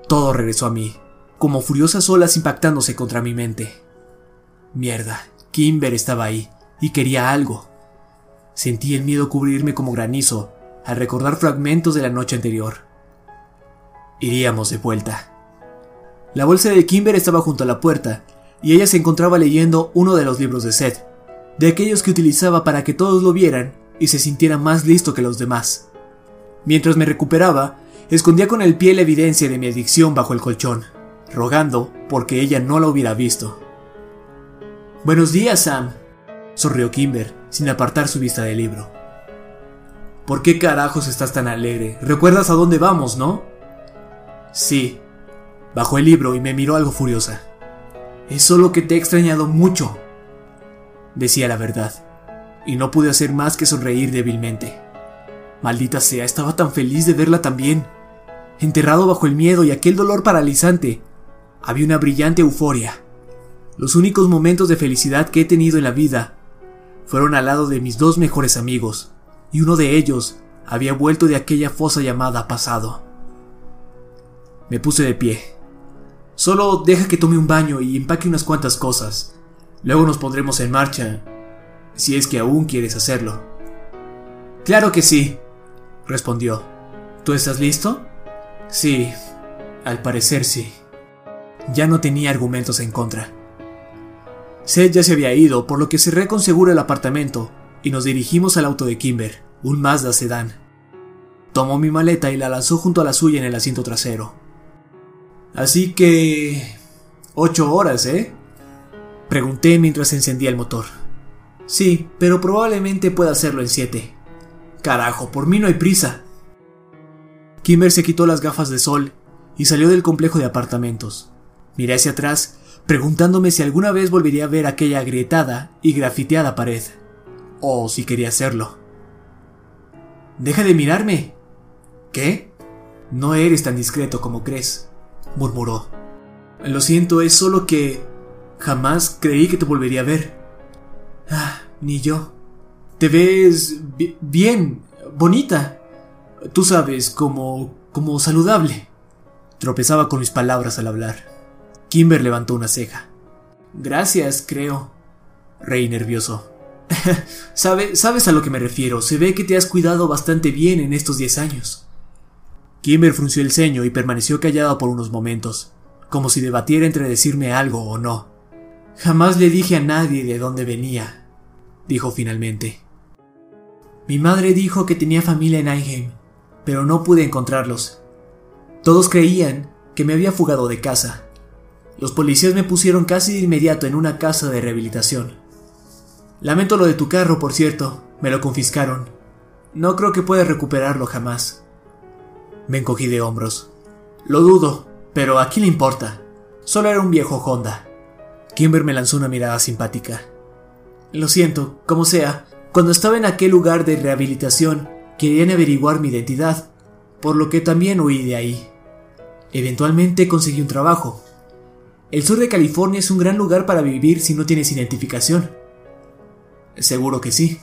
[0.07, 0.95] todo regresó a mí,
[1.37, 3.73] como furiosas olas impactándose contra mi mente.
[4.73, 7.67] Mierda, Kimber estaba ahí, y quería algo.
[8.53, 10.53] Sentí el miedo cubrirme como granizo,
[10.85, 12.77] al recordar fragmentos de la noche anterior.
[14.19, 15.33] Iríamos de vuelta.
[16.33, 18.23] La bolsa de Kimber estaba junto a la puerta,
[18.61, 21.03] y ella se encontraba leyendo uno de los libros de Seth.
[21.57, 25.21] de aquellos que utilizaba para que todos lo vieran y se sintiera más listo que
[25.21, 25.89] los demás.
[26.65, 27.77] Mientras me recuperaba,
[28.15, 30.83] escondía con el pie la evidencia de mi adicción bajo el colchón,
[31.33, 33.59] rogando porque ella no la hubiera visto.
[35.03, 35.91] Buenos días, Sam,
[36.53, 38.91] sonrió Kimber, sin apartar su vista del libro.
[40.27, 41.97] ¿Por qué carajos estás tan alegre?
[42.01, 43.43] ¿Recuerdas a dónde vamos, no?
[44.51, 44.99] Sí.
[45.73, 47.41] Bajó el libro y me miró algo furiosa.
[48.29, 49.97] Es solo que te he extrañado mucho.
[51.15, 51.93] Decía la verdad,
[52.65, 54.77] y no pude hacer más que sonreír débilmente.
[55.61, 57.85] Maldita sea, estaba tan feliz de verla también.
[58.61, 61.01] Enterrado bajo el miedo y aquel dolor paralizante,
[61.63, 63.01] había una brillante euforia.
[63.75, 66.37] Los únicos momentos de felicidad que he tenido en la vida
[67.07, 69.13] fueron al lado de mis dos mejores amigos,
[69.51, 73.01] y uno de ellos había vuelto de aquella fosa llamada pasado.
[74.69, 75.41] Me puse de pie.
[76.35, 79.33] Solo deja que tome un baño y empaque unas cuantas cosas.
[79.81, 81.23] Luego nos pondremos en marcha,
[81.95, 83.41] si es que aún quieres hacerlo.
[84.65, 85.39] Claro que sí,
[86.05, 86.61] respondió.
[87.23, 88.05] ¿Tú estás listo?
[88.71, 89.13] Sí,
[89.83, 90.71] al parecer sí.
[91.73, 93.29] Ya no tenía argumentos en contra.
[94.63, 97.51] Seth ya se había ido, por lo que cerré con seguro el apartamento
[97.83, 100.53] y nos dirigimos al auto de Kimber, un Mazda sedán.
[101.51, 104.33] Tomó mi maleta y la lanzó junto a la suya en el asiento trasero.
[105.53, 106.77] Así que...
[107.33, 108.31] ocho horas, ¿eh?
[109.27, 110.85] Pregunté mientras encendía el motor.
[111.65, 114.13] Sí, pero probablemente pueda hacerlo en siete.
[114.81, 116.23] Carajo, por mí no hay prisa.
[117.63, 119.13] Kimber se quitó las gafas de sol
[119.57, 121.31] y salió del complejo de apartamentos.
[121.77, 126.81] Miré hacia atrás, preguntándome si alguna vez volvería a ver aquella agrietada y grafiteada pared,
[127.59, 128.77] o si quería hacerlo.
[130.37, 131.35] Deja de mirarme.
[132.11, 132.51] ¿Qué?
[133.11, 134.89] No eres tan discreto como crees,
[135.35, 135.87] murmuró.
[136.63, 138.01] Lo siento, es solo que
[138.59, 140.33] jamás creí que te volvería a ver.
[141.29, 142.33] Ah, ni yo.
[142.97, 143.81] Te ves
[144.21, 144.81] bien,
[145.17, 145.80] bonita.
[146.53, 148.87] Tú sabes, como como saludable.
[149.59, 151.27] Tropezaba con mis palabras al hablar.
[151.89, 153.09] Kimber levantó una ceja.
[153.73, 154.91] Gracias, creo.
[155.59, 156.51] Reí nervioso.
[157.53, 159.01] sabes a lo que me refiero.
[159.01, 161.85] Se ve que te has cuidado bastante bien en estos diez años.
[162.81, 165.71] Kimber frunció el ceño y permaneció callado por unos momentos,
[166.09, 168.27] como si debatiera entre decirme algo o no.
[168.97, 171.27] Jamás le dije a nadie de dónde venía,
[171.87, 172.79] dijo finalmente.
[174.07, 176.11] Mi madre dijo que tenía familia en Einheim,
[176.65, 177.99] pero no pude encontrarlos.
[178.83, 181.25] Todos creían que me había fugado de casa.
[181.97, 185.33] Los policías me pusieron casi de inmediato en una casa de rehabilitación.
[186.41, 189.09] Lamento lo de tu carro, por cierto, me lo confiscaron.
[189.73, 191.63] No creo que pueda recuperarlo jamás.
[192.67, 193.69] Me encogí de hombros.
[194.25, 196.21] Lo dudo, pero ¿a quién le importa?
[196.63, 197.87] Solo era un viejo Honda.
[198.55, 200.21] Kimber me lanzó una mirada simpática.
[201.13, 204.89] Lo siento, como sea, cuando estaba en aquel lugar de rehabilitación,
[205.21, 206.71] querían averiguar mi identidad,
[207.21, 208.67] por lo que también huí de ahí.
[209.53, 211.21] Eventualmente conseguí un trabajo.
[212.09, 215.51] El sur de California es un gran lugar para vivir si no tienes identificación.
[216.75, 217.59] Seguro que sí.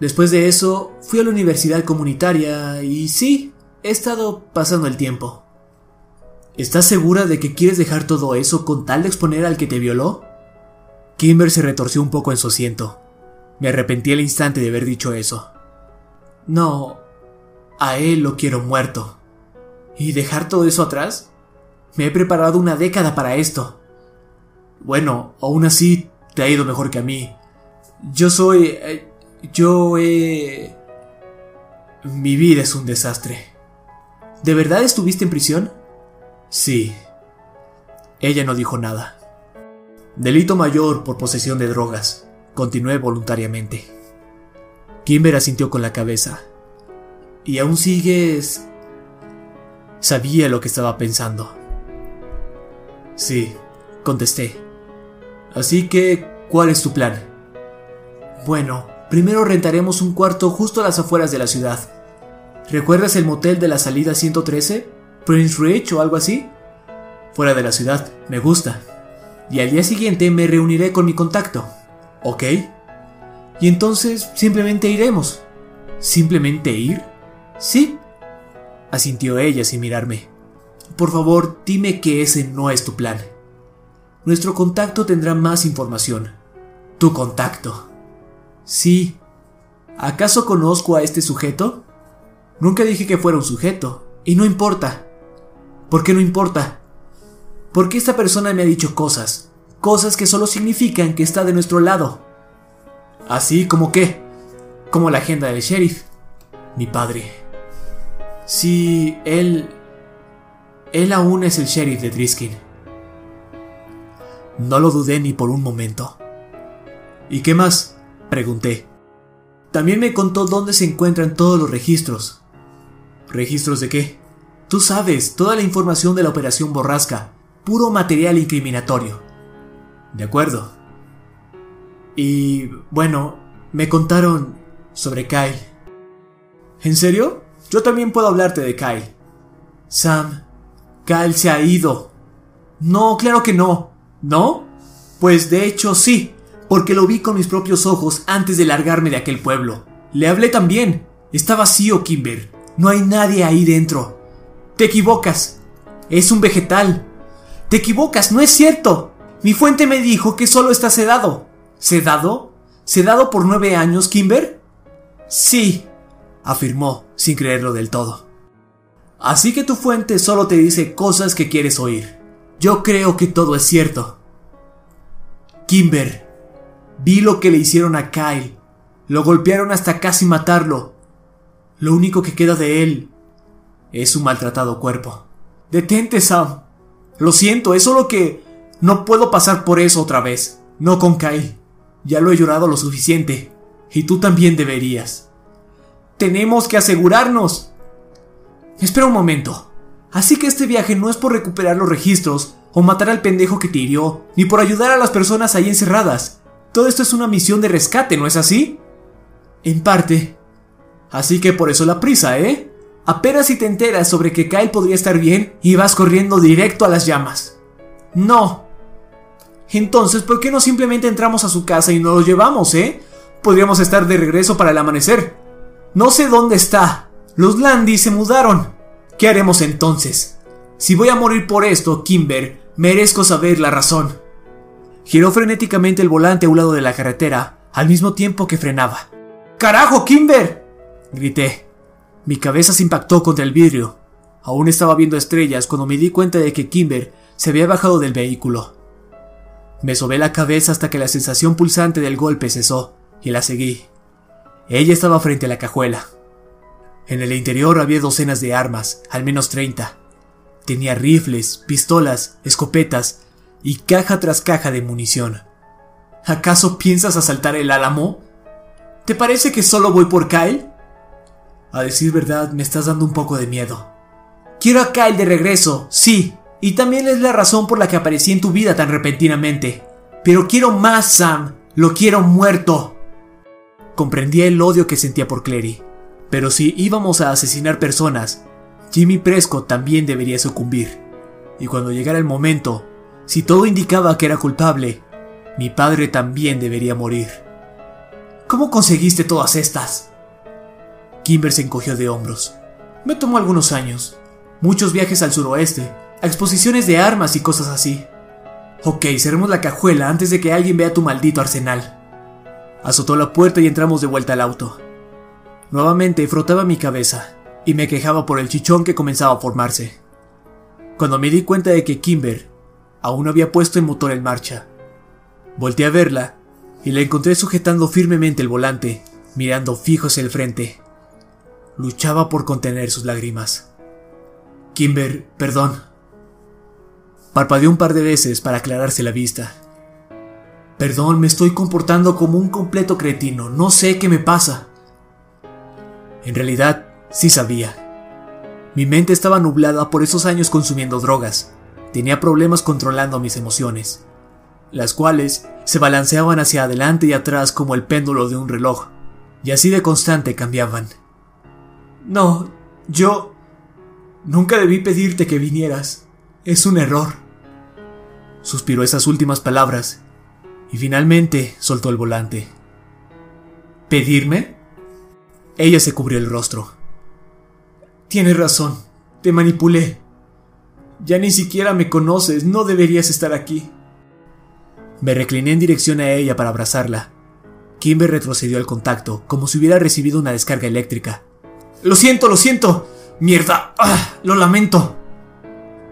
[0.00, 5.42] Después de eso, fui a la universidad comunitaria y sí, he estado pasando el tiempo.
[6.56, 9.78] ¿Estás segura de que quieres dejar todo eso con tal de exponer al que te
[9.78, 10.24] violó?
[11.18, 12.98] Kimber se retorció un poco en su asiento.
[13.60, 15.53] Me arrepentí al instante de haber dicho eso.
[16.46, 16.98] No,
[17.78, 19.16] a él lo quiero muerto.
[19.96, 21.30] ¿Y dejar todo eso atrás?
[21.96, 23.80] Me he preparado una década para esto.
[24.80, 27.34] Bueno, aún así, te ha ido mejor que a mí.
[28.12, 28.78] Yo soy...
[28.80, 29.08] Eh,
[29.52, 30.74] yo he...
[32.04, 33.54] Mi vida es un desastre.
[34.42, 35.72] ¿De verdad estuviste en prisión?
[36.50, 36.94] Sí.
[38.20, 39.16] Ella no dijo nada.
[40.16, 42.28] Delito mayor por posesión de drogas.
[42.54, 43.84] Continué voluntariamente.
[45.04, 46.40] Kimber asintió con la cabeza.
[47.44, 48.66] ¿Y aún sigues...?
[50.00, 51.54] Sabía lo que estaba pensando.
[53.14, 53.54] Sí,
[54.02, 54.56] contesté.
[55.54, 57.22] Así que, ¿cuál es tu plan?
[58.46, 61.78] Bueno, primero rentaremos un cuarto justo a las afueras de la ciudad.
[62.70, 64.88] ¿Recuerdas el motel de la salida 113?
[65.24, 66.48] Prince Ridge o algo así?
[67.34, 68.80] Fuera de la ciudad, me gusta.
[69.50, 71.66] Y al día siguiente me reuniré con mi contacto.
[72.22, 72.42] ¿Ok?
[73.60, 75.42] Y entonces simplemente iremos.
[75.98, 77.02] ¿Simplemente ir?
[77.58, 77.98] Sí.
[78.90, 80.28] Asintió ella sin mirarme.
[80.96, 83.18] Por favor, dime que ese no es tu plan.
[84.24, 86.32] Nuestro contacto tendrá más información.
[86.98, 87.88] Tu contacto.
[88.64, 89.16] Sí.
[89.98, 91.84] ¿Acaso conozco a este sujeto?
[92.60, 95.06] Nunca dije que fuera un sujeto, y no importa.
[95.90, 96.80] ¿Por qué no importa?
[97.72, 101.80] Porque esta persona me ha dicho cosas, cosas que solo significan que está de nuestro
[101.80, 102.23] lado.
[103.28, 104.22] Así como qué?
[104.90, 106.04] Como la agenda del sheriff.
[106.76, 107.32] Mi padre.
[108.46, 109.68] Sí, él...
[110.92, 112.50] Él aún es el sheriff de Driskin.
[114.58, 116.16] No lo dudé ni por un momento.
[117.28, 117.96] ¿Y qué más?
[118.30, 118.86] Pregunté.
[119.72, 122.42] También me contó dónde se encuentran todos los registros.
[123.28, 124.18] ¿Registros de qué?
[124.68, 127.32] Tú sabes, toda la información de la operación borrasca,
[127.64, 129.20] puro material incriminatorio.
[130.12, 130.83] De acuerdo.
[132.16, 133.36] Y bueno,
[133.72, 134.54] me contaron
[134.92, 135.58] sobre Kyle.
[136.82, 137.42] ¿En serio?
[137.70, 139.14] Yo también puedo hablarte de Kyle.
[139.88, 140.44] Sam,
[141.04, 142.10] Kyle se ha ido.
[142.80, 143.90] No, claro que no.
[144.22, 144.64] ¿No?
[145.20, 146.34] Pues de hecho sí,
[146.68, 149.84] porque lo vi con mis propios ojos antes de largarme de aquel pueblo.
[150.12, 151.06] Le hablé también.
[151.32, 152.50] Está vacío, Kimber.
[152.76, 154.20] No hay nadie ahí dentro.
[154.76, 155.60] Te equivocas.
[156.10, 157.06] Es un vegetal.
[157.68, 159.12] Te equivocas, no es cierto.
[159.42, 161.46] Mi fuente me dijo que solo está sedado.
[161.84, 162.50] ¿Sedado?
[162.84, 164.58] ¿Sedado por nueve años, Kimber?
[165.28, 165.84] Sí,
[166.42, 168.26] afirmó, sin creerlo del todo.
[169.18, 172.18] Así que tu fuente solo te dice cosas que quieres oír.
[172.58, 174.16] Yo creo que todo es cierto.
[175.66, 176.26] Kimber,
[177.04, 178.56] vi lo que le hicieron a Kyle.
[179.06, 180.94] Lo golpearon hasta casi matarlo.
[181.80, 183.10] Lo único que queda de él
[183.92, 185.26] es un maltratado cuerpo.
[185.70, 186.62] Detente, Sam.
[187.18, 188.42] Lo siento, es solo que
[188.80, 190.62] no puedo pasar por eso otra vez.
[190.78, 191.58] No con Kyle.
[192.04, 193.52] Ya lo he llorado lo suficiente.
[193.90, 195.30] Y tú también deberías.
[196.18, 197.72] Tenemos que asegurarnos.
[198.80, 199.70] Espera un momento.
[200.12, 203.68] Así que este viaje no es por recuperar los registros o matar al pendejo que
[203.68, 206.40] te hirió, ni por ayudar a las personas ahí encerradas.
[206.72, 208.78] Todo esto es una misión de rescate, ¿no es así?
[209.62, 210.36] En parte.
[211.10, 212.70] Así que por eso la prisa, ¿eh?
[213.06, 216.88] Apenas si te enteras sobre que Kyle podría estar bien y vas corriendo directo a
[216.88, 217.58] las llamas.
[218.14, 218.63] No.
[219.70, 223.00] Entonces, ¿por qué no simplemente entramos a su casa y nos lo llevamos, eh?
[223.42, 225.36] Podríamos estar de regreso para el amanecer.
[225.94, 227.08] No sé dónde está.
[227.36, 228.72] Los Landy se mudaron.
[229.18, 230.38] ¿Qué haremos entonces?
[230.76, 234.18] Si voy a morir por esto, Kimber, merezco saber la razón.
[235.04, 239.08] Giró frenéticamente el volante a un lado de la carretera, al mismo tiempo que frenaba.
[239.58, 240.64] ¡Carajo, Kimber!
[241.12, 241.66] grité.
[242.26, 243.98] Mi cabeza se impactó contra el vidrio.
[244.42, 248.12] Aún estaba viendo estrellas cuando me di cuenta de que Kimber se había bajado del
[248.12, 248.74] vehículo.
[249.84, 253.84] Me sobé la cabeza hasta que la sensación pulsante del golpe cesó y la seguí.
[254.70, 256.06] Ella estaba frente a la cajuela.
[257.06, 259.98] En el interior había docenas de armas, al menos treinta.
[260.64, 263.24] Tenía rifles, pistolas, escopetas
[263.62, 265.42] y caja tras caja de munición.
[266.24, 268.22] ¿Acaso piensas asaltar el álamo?
[269.04, 270.64] ¿Te parece que solo voy por Kyle?
[271.72, 273.86] A decir verdad, me estás dando un poco de miedo.
[274.60, 276.32] Quiero a Kyle de regreso, sí,
[276.64, 279.82] y también es la razón por la que aparecí en tu vida tan repentinamente.
[280.24, 282.96] Pero quiero más, Sam, lo quiero muerto.
[283.94, 285.82] Comprendía el odio que sentía por Clary.
[286.30, 288.46] Pero si íbamos a asesinar personas,
[288.90, 290.98] Jimmy Prescott también debería sucumbir.
[291.60, 292.86] Y cuando llegara el momento,
[293.26, 295.02] si todo indicaba que era culpable,
[295.58, 297.28] mi padre también debería morir.
[298.48, 300.12] ¿Cómo conseguiste todas estas?
[301.24, 302.54] Kimber se encogió de hombros.
[303.04, 304.16] Me tomó algunos años.
[304.62, 305.92] Muchos viajes al suroeste,
[306.26, 308.06] exposiciones de armas y cosas así.
[308.84, 312.00] Ok, cerremos la cajuela antes de que alguien vea tu maldito arsenal.
[312.82, 314.78] Azotó la puerta y entramos de vuelta al auto.
[315.70, 317.34] Nuevamente frotaba mi cabeza
[317.64, 319.98] y me quejaba por el chichón que comenzaba a formarse.
[320.98, 322.48] Cuando me di cuenta de que Kimber
[323.02, 324.66] aún había puesto el motor en marcha,
[325.56, 326.36] volteé a verla
[326.84, 329.02] y la encontré sujetando firmemente el volante,
[329.34, 330.80] mirando fijo hacia el frente.
[331.78, 333.72] Luchaba por contener sus lágrimas.
[334.74, 335.93] Kimber, perdón.
[337.34, 339.52] Parpadeó un par de veces para aclararse la vista.
[340.78, 343.50] Perdón, me estoy comportando como un completo cretino.
[343.50, 344.68] No sé qué me pasa.
[346.24, 347.74] En realidad, sí sabía.
[348.76, 351.52] Mi mente estaba nublada por esos años consumiendo drogas.
[351.92, 354.04] Tenía problemas controlando mis emociones,
[354.72, 358.88] las cuales se balanceaban hacia adelante y atrás como el péndulo de un reloj,
[359.44, 360.88] y así de constante cambiaban.
[362.06, 362.50] No,
[362.88, 363.32] yo...
[364.24, 366.06] Nunca debí pedirte que vinieras.
[366.44, 367.23] Es un error.
[368.44, 370.02] Suspiró esas últimas palabras
[370.70, 372.46] y finalmente soltó el volante.
[373.88, 374.54] ¿Pedirme?
[375.56, 376.72] Ella se cubrió el rostro.
[378.08, 378.76] Tienes razón,
[379.22, 379.98] te manipulé.
[381.02, 383.70] Ya ni siquiera me conoces, no deberías estar aquí.
[385.00, 387.12] Me recliné en dirección a ella para abrazarla.
[387.78, 391.22] Kimber retrocedió al contacto, como si hubiera recibido una descarga eléctrica.
[391.82, 392.88] Lo siento, lo siento.
[393.20, 393.74] Mierda.
[393.78, 394.96] Ah, lo lamento.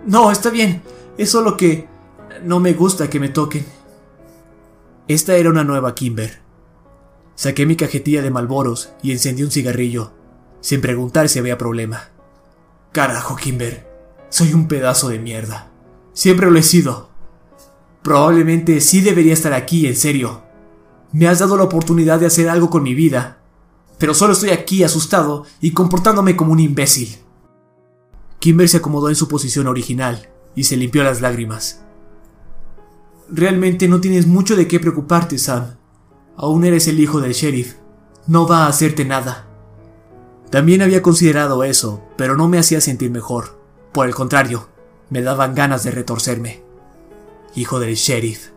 [0.07, 0.83] No, está bien.
[1.17, 1.89] Es solo que
[2.45, 3.65] no me gusta que me toquen.
[5.09, 6.41] Esta era una nueva Kimber.
[7.35, 10.13] Saqué mi cajetilla de malboros y encendí un cigarrillo,
[10.61, 12.11] sin preguntar si había problema.
[12.93, 13.89] Carajo, Kimber,
[14.29, 15.71] soy un pedazo de mierda.
[16.13, 17.09] Siempre lo he sido.
[18.03, 20.43] Probablemente sí debería estar aquí, en serio.
[21.13, 23.39] Me has dado la oportunidad de hacer algo con mi vida,
[23.99, 27.19] pero solo estoy aquí asustado y comportándome como un imbécil.
[28.41, 31.83] Kimber se acomodó en su posición original y se limpió las lágrimas.
[33.29, 35.77] Realmente no tienes mucho de qué preocuparte, Sam.
[36.37, 37.75] Aún eres el hijo del sheriff.
[38.27, 39.47] No va a hacerte nada.
[40.51, 43.59] También había considerado eso, pero no me hacía sentir mejor.
[43.93, 44.69] Por el contrario,
[45.11, 46.63] me daban ganas de retorcerme.
[47.55, 48.51] Hijo del sheriff.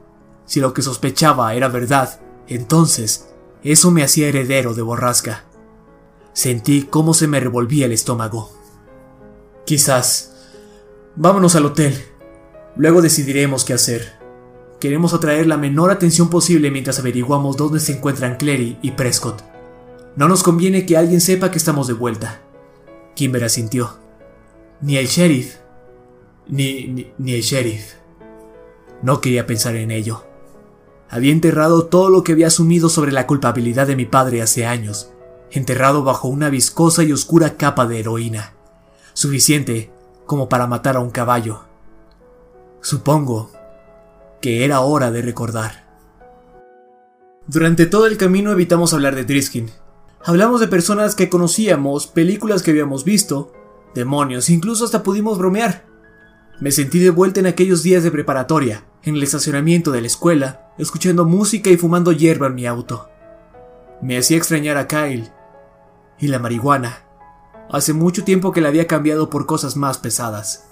[0.45, 3.29] Si lo que sospechaba era verdad, entonces
[3.63, 5.45] eso me hacía heredero de borrasca.
[6.33, 8.51] Sentí cómo se me revolvía el estómago.
[9.65, 10.33] Quizás.
[11.15, 12.03] Vámonos al hotel.
[12.75, 14.14] Luego decidiremos qué hacer.
[14.85, 19.41] Queremos atraer la menor atención posible mientras averiguamos dónde se encuentran Clary y Prescott.
[20.15, 22.43] No nos conviene que alguien sepa que estamos de vuelta.
[23.15, 23.97] Kimber asintió.
[24.81, 25.55] Ni el sheriff.
[26.47, 27.93] Ni, ni, ni el sheriff.
[29.01, 30.23] No quería pensar en ello.
[31.09, 35.09] Había enterrado todo lo que había asumido sobre la culpabilidad de mi padre hace años,
[35.49, 38.53] enterrado bajo una viscosa y oscura capa de heroína,
[39.13, 39.89] suficiente
[40.27, 41.61] como para matar a un caballo.
[42.81, 43.49] Supongo
[44.45, 45.87] que era hora de recordar.
[47.47, 49.71] Durante todo el camino evitamos hablar de Driskin.
[50.23, 53.53] Hablamos de personas que conocíamos, películas que habíamos visto,
[53.95, 55.87] demonios, incluso hasta pudimos bromear.
[56.61, 60.71] Me sentí de vuelta en aquellos días de preparatoria, en el estacionamiento de la escuela,
[60.77, 63.09] escuchando música y fumando hierba en mi auto.
[63.99, 65.31] Me hacía extrañar a Kyle.
[66.19, 66.99] Y la marihuana.
[67.71, 70.69] Hace mucho tiempo que la había cambiado por cosas más pesadas.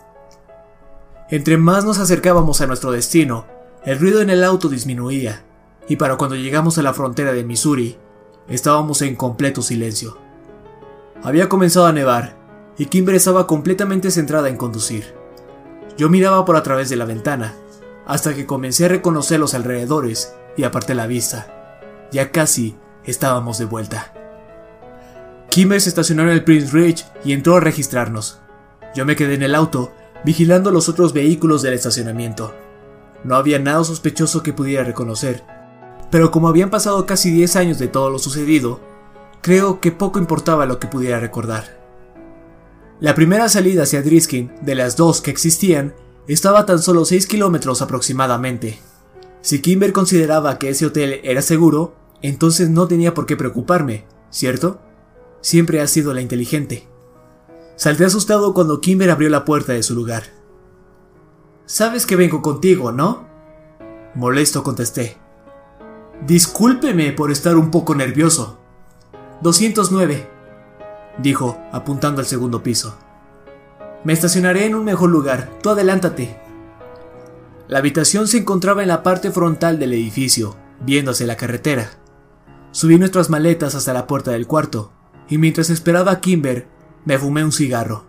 [1.32, 3.47] Entre más nos acercábamos a nuestro destino,
[3.86, 5.43] el ruido en el auto disminuía,
[5.89, 7.97] y para cuando llegamos a la frontera de Missouri,
[8.47, 10.17] estábamos en completo silencio.
[11.21, 12.38] Había comenzado a nevar,
[12.77, 15.13] y Kimber estaba completamente centrada en conducir.
[15.97, 17.55] Yo miraba por a través de la ventana,
[18.05, 21.77] hasta que comencé a reconocer los alrededores y aparté la vista.
[22.11, 24.13] Ya casi estábamos de vuelta.
[25.49, 28.39] Kimber se estacionó en el Prince Ridge y entró a registrarnos.
[28.95, 29.91] Yo me quedé en el auto,
[30.23, 32.53] vigilando los otros vehículos del estacionamiento.
[33.24, 35.43] No había nada sospechoso que pudiera reconocer,
[36.11, 38.80] pero como habían pasado casi 10 años de todo lo sucedido,
[39.41, 41.82] creo que poco importaba lo que pudiera recordar.
[42.99, 45.95] La primera salida hacia Driskin, de las dos que existían,
[46.28, 48.80] estaba tan solo 6 kilómetros aproximadamente.
[49.41, 54.80] Si Kimber consideraba que ese hotel era seguro, entonces no tenía por qué preocuparme, ¿cierto?
[55.41, 56.88] Siempre ha sido la inteligente.
[57.76, 60.24] Salté asustado cuando Kimber abrió la puerta de su lugar.
[61.66, 63.28] Sabes que vengo contigo, ¿no?
[64.16, 65.18] Molesto contesté.
[66.26, 68.59] Discúlpeme por estar un poco nervioso.
[69.41, 70.34] 209
[71.18, 72.97] dijo, apuntando al segundo piso.
[74.03, 76.39] Me estacionaré en un mejor lugar, tú adelántate.
[77.68, 81.91] La habitación se encontraba en la parte frontal del edificio, viéndose la carretera.
[82.72, 84.91] Subí nuestras maletas hasta la puerta del cuarto,
[85.30, 86.68] y mientras esperaba a Kimber,
[87.05, 88.05] me fumé un cigarro.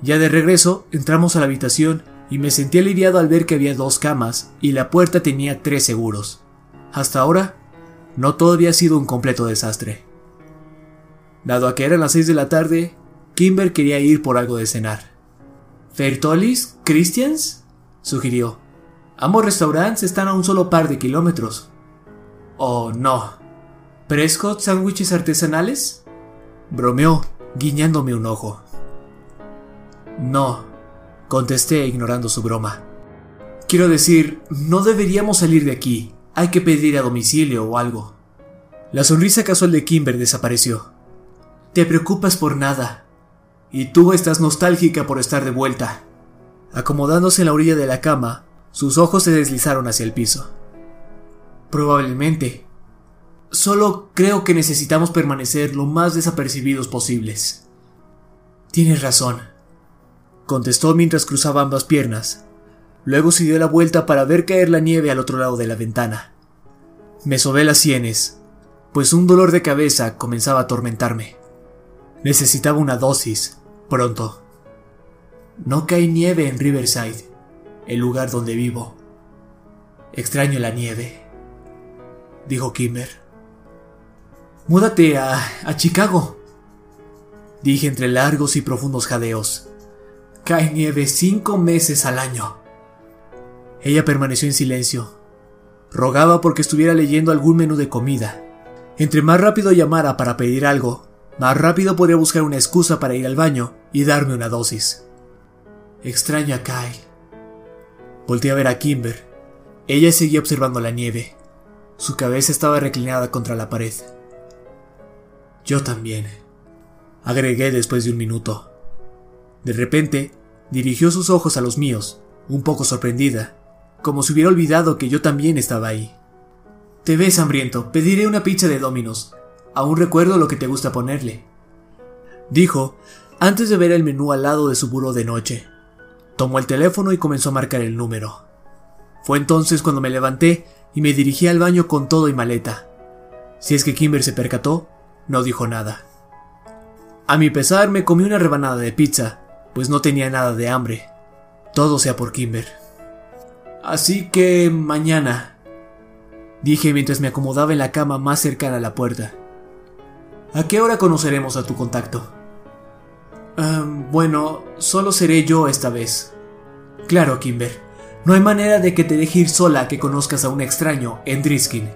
[0.00, 3.74] Ya de regreso, entramos a la habitación y me sentí aliviado al ver que había
[3.74, 6.40] dos camas y la puerta tenía tres seguros.
[6.92, 7.56] Hasta ahora,
[8.16, 10.04] no todo había sido un completo desastre.
[11.44, 12.94] Dado a que eran las 6 de la tarde,
[13.34, 15.12] Kimber quería ir por algo de cenar.
[15.92, 16.78] ¿Fertolis?
[16.84, 17.64] ¿Christians?
[18.02, 18.58] sugirió.
[19.16, 21.70] Ambos restaurantes están a un solo par de kilómetros.
[22.58, 23.34] Oh, no.
[24.08, 26.04] ¿Prescott sándwiches artesanales?
[26.70, 27.24] Bromeó,
[27.56, 28.62] guiñándome un ojo.
[30.18, 30.64] No,
[31.28, 32.84] contesté ignorando su broma.
[33.68, 36.14] Quiero decir, no deberíamos salir de aquí.
[36.34, 38.14] Hay que pedir a domicilio o algo.
[38.92, 40.92] La sonrisa casual de Kimber desapareció.
[41.72, 43.06] Te preocupas por nada.
[43.72, 46.04] Y tú estás nostálgica por estar de vuelta.
[46.72, 50.50] Acomodándose en la orilla de la cama, sus ojos se deslizaron hacia el piso.
[51.70, 52.66] Probablemente.
[53.50, 57.66] Solo creo que necesitamos permanecer lo más desapercibidos posibles.
[58.70, 59.40] Tienes razón,
[60.46, 62.44] contestó mientras cruzaba ambas piernas.
[63.04, 65.74] Luego se dio la vuelta para ver caer la nieve al otro lado de la
[65.74, 66.32] ventana.
[67.24, 68.38] Me sobé las sienes,
[68.92, 71.36] pues un dolor de cabeza comenzaba a atormentarme.
[72.24, 74.42] Necesitaba una dosis, pronto.
[75.64, 77.28] No cae nieve en Riverside,
[77.86, 78.96] el lugar donde vivo.
[80.12, 81.22] Extraño la nieve,
[82.48, 83.08] dijo Kimber.
[84.66, 86.38] Múdate a, a Chicago,
[87.62, 89.68] dije entre largos y profundos jadeos.
[90.46, 92.58] Cae nieve cinco meses al año.
[93.82, 95.18] Ella permaneció en silencio.
[95.90, 98.44] Rogaba porque estuviera leyendo algún menú de comida.
[98.96, 101.08] Entre más rápido llamara para pedir algo,
[101.40, 105.08] más rápido podría buscar una excusa para ir al baño y darme una dosis.
[106.04, 107.02] Extraño a Kyle.
[108.28, 109.26] Volté a ver a Kimber.
[109.88, 111.34] Ella seguía observando la nieve.
[111.96, 113.94] Su cabeza estaba reclinada contra la pared.
[115.64, 116.28] Yo también,
[117.24, 118.75] agregué después de un minuto.
[119.66, 120.30] De repente,
[120.70, 123.56] dirigió sus ojos a los míos, un poco sorprendida,
[124.00, 126.14] como si hubiera olvidado que yo también estaba ahí.
[127.02, 129.34] Te ves hambriento, pediré una pizza de Dominos.
[129.74, 131.42] Aún recuerdo lo que te gusta ponerle.
[132.48, 132.96] Dijo,
[133.40, 135.66] antes de ver el menú al lado de su buró de noche.
[136.36, 138.44] Tomó el teléfono y comenzó a marcar el número.
[139.24, 140.64] Fue entonces cuando me levanté
[140.94, 142.86] y me dirigí al baño con todo y maleta.
[143.58, 144.88] Si es que Kimber se percató,
[145.26, 146.06] no dijo nada.
[147.26, 149.40] A mi pesar me comí una rebanada de pizza,
[149.76, 151.06] pues no tenía nada de hambre.
[151.74, 152.66] Todo sea por Kimber.
[153.84, 155.58] Así que mañana,
[156.62, 159.34] dije mientras me acomodaba en la cama más cercana a la puerta.
[160.54, 162.32] ¿A qué hora conoceremos a tu contacto?
[164.10, 166.32] bueno, solo seré yo esta vez.
[167.06, 167.78] Claro, Kimber.
[168.24, 171.42] No hay manera de que te deje ir sola que conozcas a un extraño en
[171.42, 171.90] Driskin.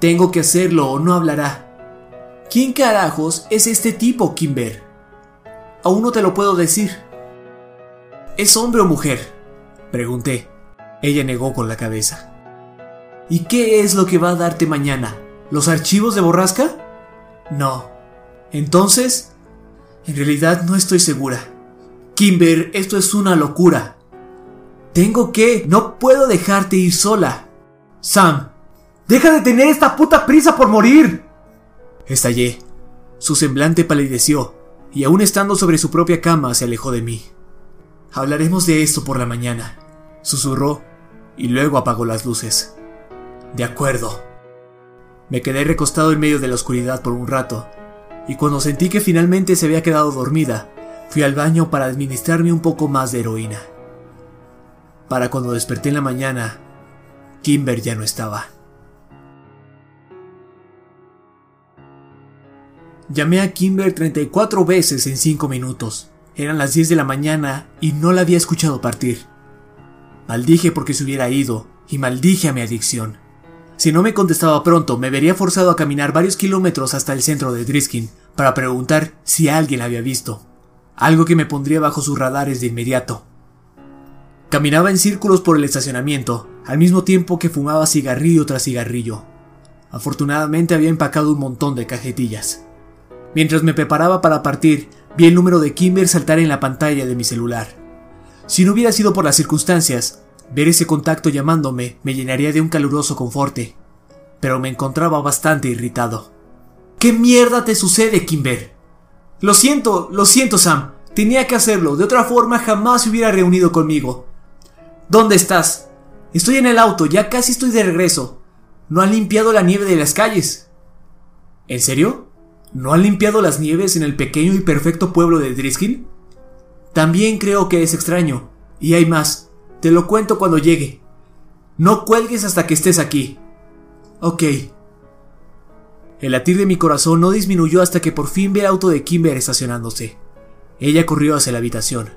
[0.00, 2.46] Tengo que hacerlo o no hablará.
[2.50, 4.85] ¿Quién carajos es este tipo, Kimber?
[5.86, 6.90] Aún no te lo puedo decir.
[8.36, 9.20] ¿Es hombre o mujer?
[9.92, 10.48] Pregunté.
[11.00, 12.34] Ella negó con la cabeza.
[13.30, 15.16] ¿Y qué es lo que va a darte mañana?
[15.52, 16.76] ¿Los archivos de borrasca?
[17.52, 17.88] No.
[18.50, 19.30] Entonces,
[20.08, 21.38] en realidad no estoy segura.
[22.16, 23.96] Kimber, esto es una locura.
[24.92, 25.66] Tengo que...
[25.68, 27.46] No puedo dejarte ir sola.
[28.00, 28.48] Sam,
[29.06, 31.22] deja de tener esta puta prisa por morir.
[32.08, 32.58] Estallé.
[33.18, 34.56] Su semblante palideció,
[34.92, 37.22] y aún estando sobre su propia cama se alejó de mí.
[38.12, 39.78] Hablaremos de esto por la mañana,
[40.22, 40.82] susurró,
[41.36, 42.74] y luego apagó las luces.
[43.54, 44.22] De acuerdo.
[45.28, 47.68] Me quedé recostado en medio de la oscuridad por un rato,
[48.28, 50.72] y cuando sentí que finalmente se había quedado dormida,
[51.10, 53.60] fui al baño para administrarme un poco más de heroína.
[55.08, 56.58] Para cuando desperté en la mañana,
[57.42, 58.55] Kimber ya no estaba.
[63.08, 66.10] Llamé a Kimber 34 veces en 5 minutos.
[66.34, 69.20] Eran las 10 de la mañana y no la había escuchado partir.
[70.26, 73.18] Maldije porque se hubiera ido y maldije a mi adicción.
[73.76, 77.52] Si no me contestaba pronto, me vería forzado a caminar varios kilómetros hasta el centro
[77.52, 80.44] de Driskin para preguntar si alguien la había visto,
[80.96, 83.24] algo que me pondría bajo sus radares de inmediato.
[84.50, 89.24] Caminaba en círculos por el estacionamiento, al mismo tiempo que fumaba cigarrillo tras cigarrillo.
[89.90, 92.65] Afortunadamente había empacado un montón de cajetillas.
[93.34, 97.14] Mientras me preparaba para partir, vi el número de Kimber saltar en la pantalla de
[97.14, 97.68] mi celular.
[98.46, 100.22] Si no hubiera sido por las circunstancias,
[100.52, 103.74] Ver ese contacto llamándome me llenaría de un caluroso conforte,
[104.40, 106.32] pero me encontraba bastante irritado.
[106.98, 108.74] ¿Qué mierda te sucede, Kimber?
[109.40, 110.92] Lo siento, lo siento, Sam.
[111.14, 114.26] Tenía que hacerlo, de otra forma jamás se hubiera reunido conmigo.
[115.08, 115.88] ¿Dónde estás?
[116.32, 118.42] Estoy en el auto, ya casi estoy de regreso.
[118.88, 120.68] ¿No han limpiado la nieve de las calles?
[121.68, 122.25] ¿En serio?
[122.76, 126.06] ¿No han limpiado las nieves en el pequeño y perfecto pueblo de Driskin?
[126.92, 128.50] También creo que es extraño.
[128.80, 129.48] Y hay más.
[129.80, 131.00] Te lo cuento cuando llegue.
[131.78, 133.38] No cuelgues hasta que estés aquí.
[134.20, 134.42] Ok.
[136.20, 139.04] El latir de mi corazón no disminuyó hasta que por fin vi el auto de
[139.04, 140.18] Kimber estacionándose.
[140.78, 142.10] Ella corrió hacia la habitación.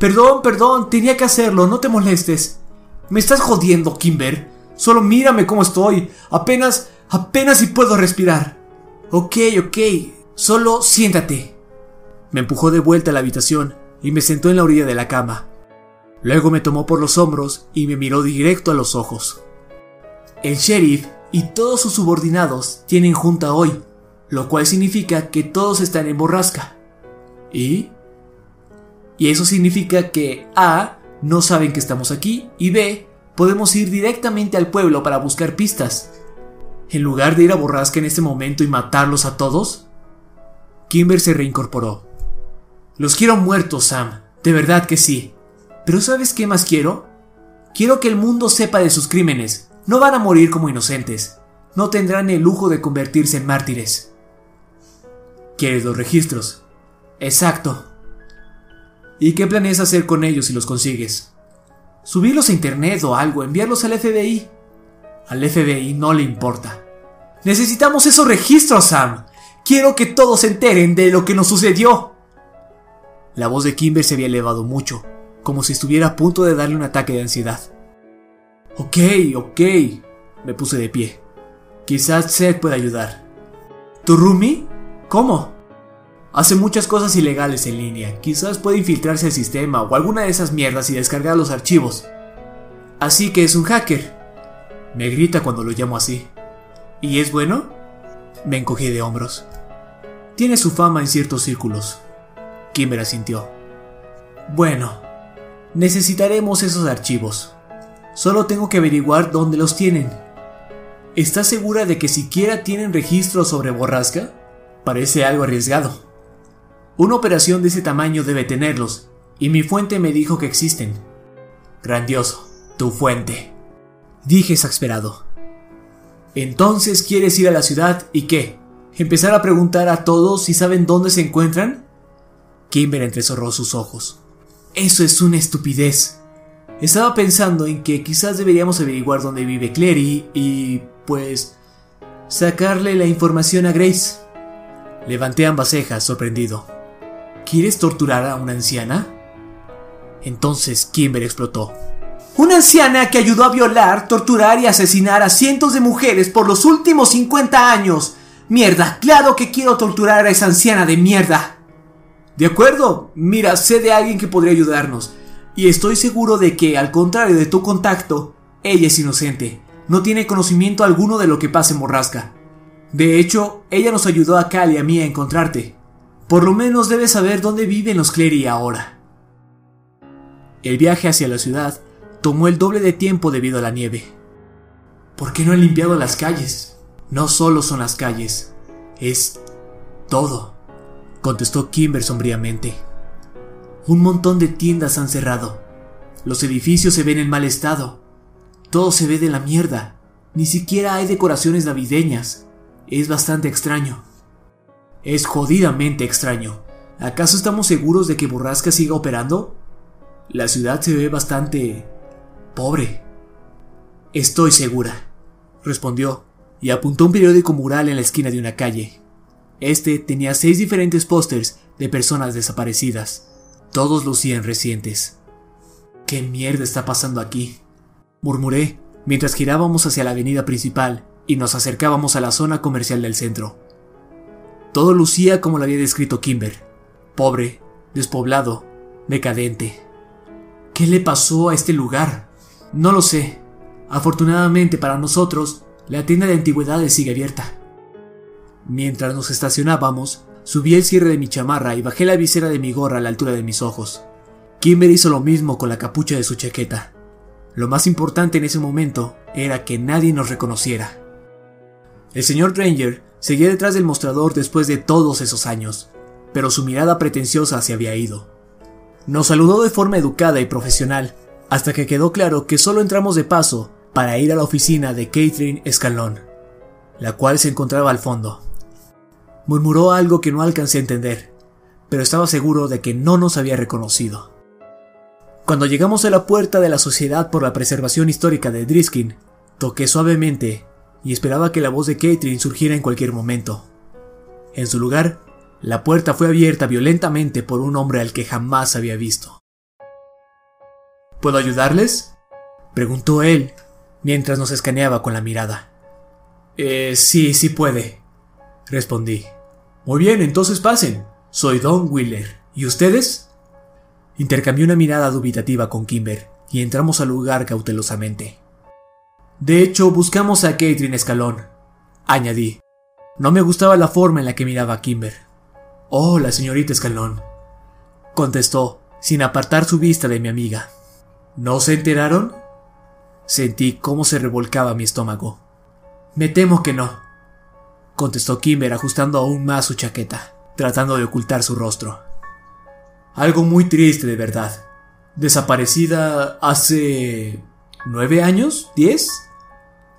[0.00, 2.58] Perdón, perdón, tenía que hacerlo, no te molestes.
[3.10, 4.50] Me estás jodiendo, Kimber.
[4.74, 6.10] Solo mírame cómo estoy.
[6.30, 8.59] Apenas, apenas si puedo respirar.
[9.12, 9.78] Ok, ok,
[10.36, 11.56] solo siéntate.
[12.30, 15.08] Me empujó de vuelta a la habitación y me sentó en la orilla de la
[15.08, 15.48] cama.
[16.22, 19.42] Luego me tomó por los hombros y me miró directo a los ojos.
[20.44, 23.82] El sheriff y todos sus subordinados tienen junta hoy,
[24.28, 26.76] lo cual significa que todos están en borrasca.
[27.52, 27.90] ¿Y?
[29.18, 30.98] Y eso significa que A.
[31.20, 33.08] no saben que estamos aquí y B.
[33.34, 36.19] podemos ir directamente al pueblo para buscar pistas.
[36.90, 39.86] En lugar de ir a borrasca en este momento y matarlos a todos.
[40.88, 42.04] Kimber se reincorporó.
[42.96, 44.20] Los quiero muertos, Sam.
[44.42, 45.32] De verdad que sí.
[45.86, 47.06] Pero ¿sabes qué más quiero?
[47.74, 49.70] Quiero que el mundo sepa de sus crímenes.
[49.86, 51.38] No van a morir como inocentes.
[51.76, 54.12] No tendrán el lujo de convertirse en mártires.
[55.56, 56.62] ¿Quieres los registros?
[57.20, 57.84] Exacto.
[59.20, 61.32] ¿Y qué planeas hacer con ellos si los consigues?
[62.02, 64.48] Subirlos a internet o algo, enviarlos al FBI.
[65.28, 66.82] Al FBI no le importa.
[67.44, 69.26] Necesitamos esos registros, Sam.
[69.64, 72.12] Quiero que todos se enteren de lo que nos sucedió.
[73.34, 75.02] La voz de Kimber se había elevado mucho
[75.42, 77.60] como si estuviera a punto de darle un ataque de ansiedad.
[78.76, 78.96] Ok,
[79.34, 79.60] ok,
[80.44, 81.20] me puse de pie.
[81.86, 83.24] Quizás Seth pueda ayudar.
[84.04, 84.66] ¿Tu roomie?
[85.08, 85.52] ¿Cómo?
[86.32, 88.20] Hace muchas cosas ilegales en línea.
[88.20, 92.06] Quizás puede infiltrarse al sistema o alguna de esas mierdas y descargar los archivos.
[93.00, 94.19] Así que es un hacker.
[94.94, 96.26] Me grita cuando lo llamo así.
[97.00, 97.70] ¿Y es bueno?
[98.44, 99.44] Me encogí de hombros.
[100.36, 102.00] Tiene su fama en ciertos círculos.
[102.72, 103.48] Kimber asintió.
[104.54, 105.00] Bueno,
[105.74, 107.54] necesitaremos esos archivos.
[108.14, 110.10] Solo tengo que averiguar dónde los tienen.
[111.14, 114.32] ¿Estás segura de que siquiera tienen registro sobre Borrasca?
[114.84, 116.10] Parece algo arriesgado.
[116.96, 120.94] Una operación de ese tamaño debe tenerlos, y mi fuente me dijo que existen.
[121.82, 123.52] Grandioso, tu fuente.
[124.24, 125.24] Dije exasperado.
[126.34, 128.58] Entonces quieres ir a la ciudad y qué?
[128.96, 131.86] ¿Empezar a preguntar a todos si saben dónde se encuentran?
[132.68, 134.20] Kimber entrecerró sus ojos.
[134.74, 136.20] Eso es una estupidez.
[136.80, 141.56] Estaba pensando en que quizás deberíamos averiguar dónde vive Clary y, pues,
[142.28, 144.20] sacarle la información a Grace.
[145.06, 146.66] Levanté ambas cejas, sorprendido.
[147.44, 149.06] ¿Quieres torturar a una anciana?
[150.22, 151.72] Entonces Kimber explotó.
[152.40, 156.64] Una anciana que ayudó a violar, torturar y asesinar a cientos de mujeres por los
[156.64, 158.14] últimos 50 años.
[158.48, 161.58] Mierda, claro que quiero torturar a esa anciana de mierda.
[162.38, 165.12] De acuerdo, mira, sé de alguien que podría ayudarnos.
[165.54, 169.60] Y estoy seguro de que, al contrario de tu contacto, ella es inocente.
[169.86, 172.32] No tiene conocimiento alguno de lo que pasa en Borrasca.
[172.94, 175.74] De hecho, ella nos ayudó a Cal y a mí a encontrarte.
[176.26, 178.98] Por lo menos debes saber dónde viven los Clery ahora.
[180.62, 181.82] El viaje hacia la ciudad
[182.20, 184.04] tomó el doble de tiempo debido a la nieve.
[185.16, 186.76] ¿Por qué no han limpiado las calles?
[187.10, 188.54] No solo son las calles,
[189.00, 189.40] es
[190.08, 190.54] todo,
[191.22, 192.74] contestó Kimber sombríamente.
[193.86, 195.62] Un montón de tiendas han cerrado.
[196.24, 198.00] Los edificios se ven en mal estado.
[198.68, 199.96] Todo se ve de la mierda.
[200.34, 202.46] Ni siquiera hay decoraciones navideñas.
[202.86, 204.04] Es bastante extraño.
[205.02, 206.60] Es jodidamente extraño.
[206.98, 209.56] ¿Acaso estamos seguros de que Borrasca siga operando?
[210.28, 211.88] La ciudad se ve bastante...
[212.54, 213.02] pobre.
[214.12, 215.08] Estoy segura,
[215.64, 216.24] respondió,
[216.60, 219.00] y apuntó un periódico mural en la esquina de una calle.
[219.60, 223.28] Este tenía seis diferentes pósters de personas desaparecidas.
[223.72, 225.18] Todos lucían recientes.
[226.06, 227.58] ¿Qué mierda está pasando aquí?
[228.22, 233.14] murmuré mientras girábamos hacia la avenida principal y nos acercábamos a la zona comercial del
[233.14, 233.58] centro.
[234.72, 236.64] Todo lucía como lo había descrito Kimber.
[237.14, 237.60] Pobre,
[237.94, 238.64] despoblado,
[239.08, 239.80] decadente.
[240.74, 242.29] ¿Qué le pasó a este lugar?
[242.72, 243.38] No lo sé.
[243.88, 247.58] Afortunadamente para nosotros, la tienda de antigüedades sigue abierta.
[248.66, 252.72] Mientras nos estacionábamos, subí el cierre de mi chamarra y bajé la visera de mi
[252.72, 254.02] gorra a la altura de mis ojos.
[254.60, 256.92] Kimber hizo lo mismo con la capucha de su chaqueta.
[257.54, 260.98] Lo más importante en ese momento era que nadie nos reconociera.
[262.14, 265.90] El señor Ranger seguía detrás del mostrador después de todos esos años,
[266.32, 268.28] pero su mirada pretenciosa se había ido.
[269.06, 271.14] Nos saludó de forma educada y profesional,
[271.50, 275.06] hasta que quedó claro que solo entramos de paso para ir a la oficina de
[275.06, 276.20] Catherine Escalón,
[277.00, 278.40] la cual se encontraba al fondo.
[279.46, 281.32] Murmuró algo que no alcancé a entender,
[281.88, 284.32] pero estaba seguro de que no nos había reconocido.
[285.44, 289.16] Cuando llegamos a la puerta de la Sociedad por la Preservación Histórica de Driskin,
[289.58, 290.64] toqué suavemente
[291.02, 293.64] y esperaba que la voz de Catherine surgiera en cualquier momento.
[294.54, 295.18] En su lugar,
[295.62, 299.39] la puerta fue abierta violentamente por un hombre al que jamás había visto.
[301.20, 302.14] ¿Puedo ayudarles?
[302.74, 303.52] preguntó él,
[304.02, 305.70] mientras nos escaneaba con la mirada.
[306.56, 308.00] Eh, sí, sí puede,
[308.66, 309.26] respondí.
[309.84, 311.04] Muy bien, entonces pasen.
[311.30, 312.36] Soy Don Wheeler.
[312.54, 313.30] ¿Y ustedes?
[314.18, 318.38] Intercambié una mirada dubitativa con Kimber y entramos al lugar cautelosamente.
[319.38, 321.46] De hecho, buscamos a Catherine Escalón,
[322.06, 322.60] añadí.
[323.18, 325.14] No me gustaba la forma en la que miraba a Kimber.
[325.88, 327.22] Oh, la señorita Escalón,
[328.14, 330.68] contestó, sin apartar su vista de mi amiga.
[331.40, 332.34] ¿No se enteraron?
[333.24, 335.40] Sentí cómo se revolcaba mi estómago.
[336.14, 337.00] Me temo que no,
[337.96, 341.98] contestó Kimber ajustando aún más su chaqueta, tratando de ocultar su rostro.
[343.14, 344.52] Algo muy triste de verdad.
[345.16, 347.42] Desaparecida hace...
[347.86, 348.70] ¿Nueve años?
[348.76, 349.08] ¿Diez?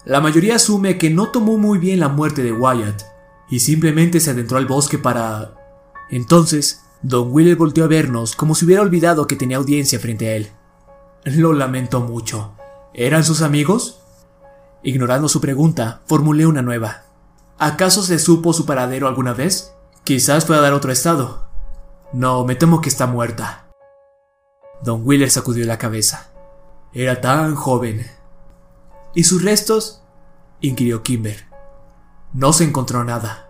[0.06, 3.02] La mayoría asume que no tomó muy bien la muerte de Wyatt
[3.50, 5.56] y simplemente se adentró al bosque para...
[6.12, 10.36] Entonces, Don Wheeler volteó a vernos como si hubiera olvidado que tenía audiencia frente a
[10.36, 10.52] él.
[11.24, 12.54] Lo lamento mucho.
[12.94, 14.02] ¿Eran sus amigos?
[14.84, 17.04] Ignorando su pregunta, formulé una nueva.
[17.60, 19.74] ¿Acaso se supo su paradero alguna vez?
[20.04, 21.48] Quizás pueda dar otro estado.
[22.12, 23.68] No, me temo que está muerta.
[24.82, 26.32] Don Wheeler sacudió la cabeza.
[26.92, 28.08] Era tan joven.
[29.14, 30.02] ¿Y sus restos?
[30.60, 31.46] inquirió Kimber.
[32.34, 33.48] No se encontró nada.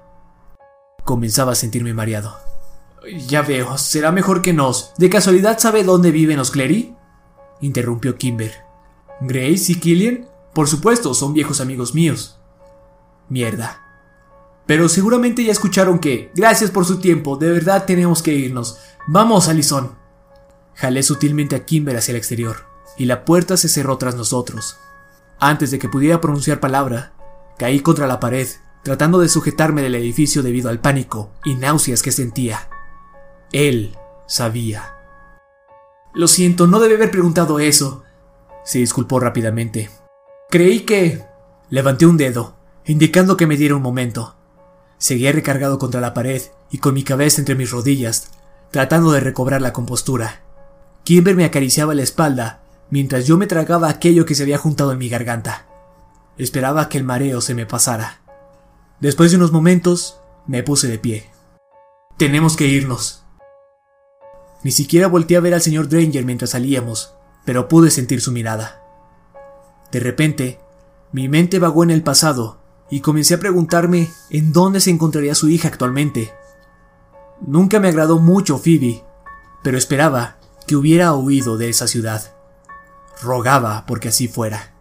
[1.05, 2.38] Comenzaba a sentirme mareado.
[3.28, 4.93] Ya veo, será mejor que nos.
[4.97, 6.95] ¿De casualidad sabe dónde viven los Clery?
[7.62, 8.53] Interrumpió Kimber.
[9.22, 10.28] ¿Grace y Killian?
[10.53, 12.39] Por supuesto, son viejos amigos míos.
[13.30, 13.82] Mierda.
[14.66, 18.78] Pero seguramente ya escucharon que, gracias por su tiempo, de verdad tenemos que irnos.
[19.07, 19.95] Vamos, Alison.
[20.76, 22.66] Jalé sutilmente a Kimber hacia el exterior,
[22.97, 24.78] y la puerta se cerró tras nosotros.
[25.39, 27.14] Antes de que pudiera pronunciar palabra,
[27.57, 28.47] caí contra la pared,
[28.84, 32.70] tratando de sujetarme del edificio debido al pánico y náuseas que sentía.
[33.51, 33.95] Él
[34.28, 35.00] sabía.
[36.14, 38.03] Lo siento, no debe haber preguntado eso.
[38.64, 39.89] Se disculpó rápidamente.
[40.49, 41.26] Creí que...
[41.70, 42.55] Levanté un dedo,
[42.86, 44.36] indicando que me diera un momento.
[44.97, 48.32] Seguía recargado contra la pared y con mi cabeza entre mis rodillas,
[48.72, 50.41] tratando de recobrar la compostura.
[51.05, 54.99] Kimber me acariciaba la espalda mientras yo me tragaba aquello que se había juntado en
[54.99, 55.66] mi garganta.
[56.38, 58.22] Esperaba que el mareo se me pasara.
[58.99, 61.30] Después de unos momentos, me puse de pie.
[62.18, 63.20] Tenemos que irnos.
[64.64, 67.14] Ni siquiera volteé a ver al señor Dranger mientras salíamos,
[67.45, 68.82] pero pude sentir su mirada.
[69.91, 70.59] De repente,
[71.12, 72.59] mi mente vagó en el pasado
[72.89, 76.32] y comencé a preguntarme en dónde se encontraría su hija actualmente.
[77.41, 79.03] Nunca me agradó mucho Phoebe,
[79.64, 80.38] pero esperaba
[80.68, 82.34] que hubiera huido de esa ciudad.
[83.22, 84.74] Rogaba porque así fuera.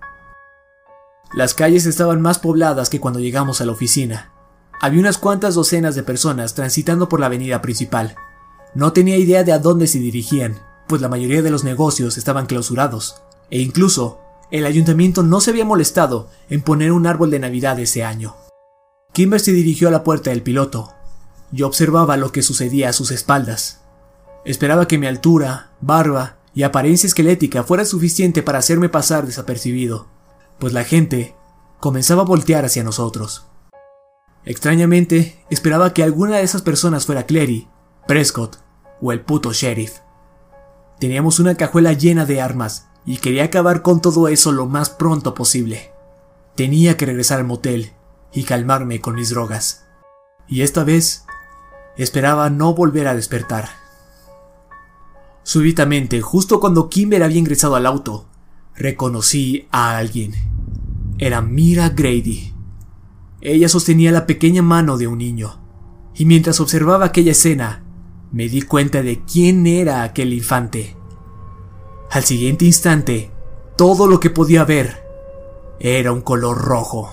[1.33, 4.33] Las calles estaban más pobladas que cuando llegamos a la oficina.
[4.81, 8.17] Había unas cuantas docenas de personas transitando por la avenida principal.
[8.75, 10.59] No tenía idea de a dónde se dirigían,
[10.89, 15.65] pues la mayoría de los negocios estaban clausurados, e incluso el ayuntamiento no se había
[15.65, 18.37] molestado en poner un árbol de Navidad ese año.
[19.13, 20.93] Kimber se dirigió a la puerta del piloto.
[21.53, 23.81] Yo observaba lo que sucedía a sus espaldas.
[24.45, 30.09] Esperaba que mi altura, barba y apariencia esquelética fuera suficiente para hacerme pasar desapercibido,
[30.59, 31.35] pues la gente
[31.81, 33.47] comenzaba a voltear hacia nosotros.
[34.45, 37.69] Extrañamente, esperaba que alguna de esas personas fuera Clary,
[38.11, 38.57] Prescott
[39.01, 39.99] o el puto sheriff.
[40.99, 45.33] Teníamos una cajuela llena de armas y quería acabar con todo eso lo más pronto
[45.33, 45.93] posible.
[46.57, 47.93] Tenía que regresar al motel
[48.33, 49.87] y calmarme con mis drogas.
[50.49, 51.25] Y esta vez
[51.97, 53.69] esperaba no volver a despertar.
[55.45, 58.27] Súbitamente, justo cuando Kimber había ingresado al auto,
[58.75, 60.35] reconocí a alguien.
[61.19, 62.55] Era Mira Grady.
[63.41, 65.61] Ella sostenía la pequeña mano de un niño,
[66.17, 67.85] y mientras observaba aquella escena,
[68.33, 70.97] me di cuenta de quién era aquel infante.
[72.11, 73.31] Al siguiente instante,
[73.77, 75.05] todo lo que podía ver
[75.79, 77.13] era un color rojo.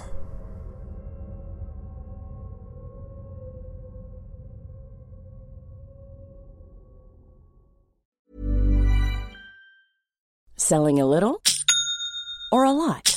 [10.56, 11.42] Selling a little
[12.52, 13.17] or a lot?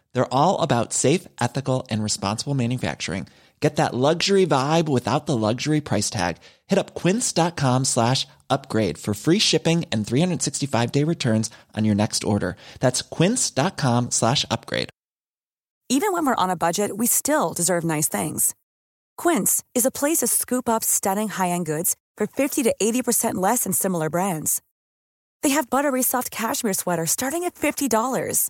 [0.13, 3.27] They're all about safe, ethical, and responsible manufacturing.
[3.61, 6.37] Get that luxury vibe without the luxury price tag.
[6.67, 12.23] Hit up quince.com slash upgrade for free shipping and 365 day returns on your next
[12.23, 12.55] order.
[12.79, 14.89] That's quince.com slash upgrade.
[15.89, 18.55] Even when we're on a budget, we still deserve nice things.
[19.17, 23.65] Quince is a place to scoop up stunning high-end goods for 50 to 80% less
[23.65, 24.61] than similar brands.
[25.43, 28.49] They have buttery soft cashmere sweaters starting at $50,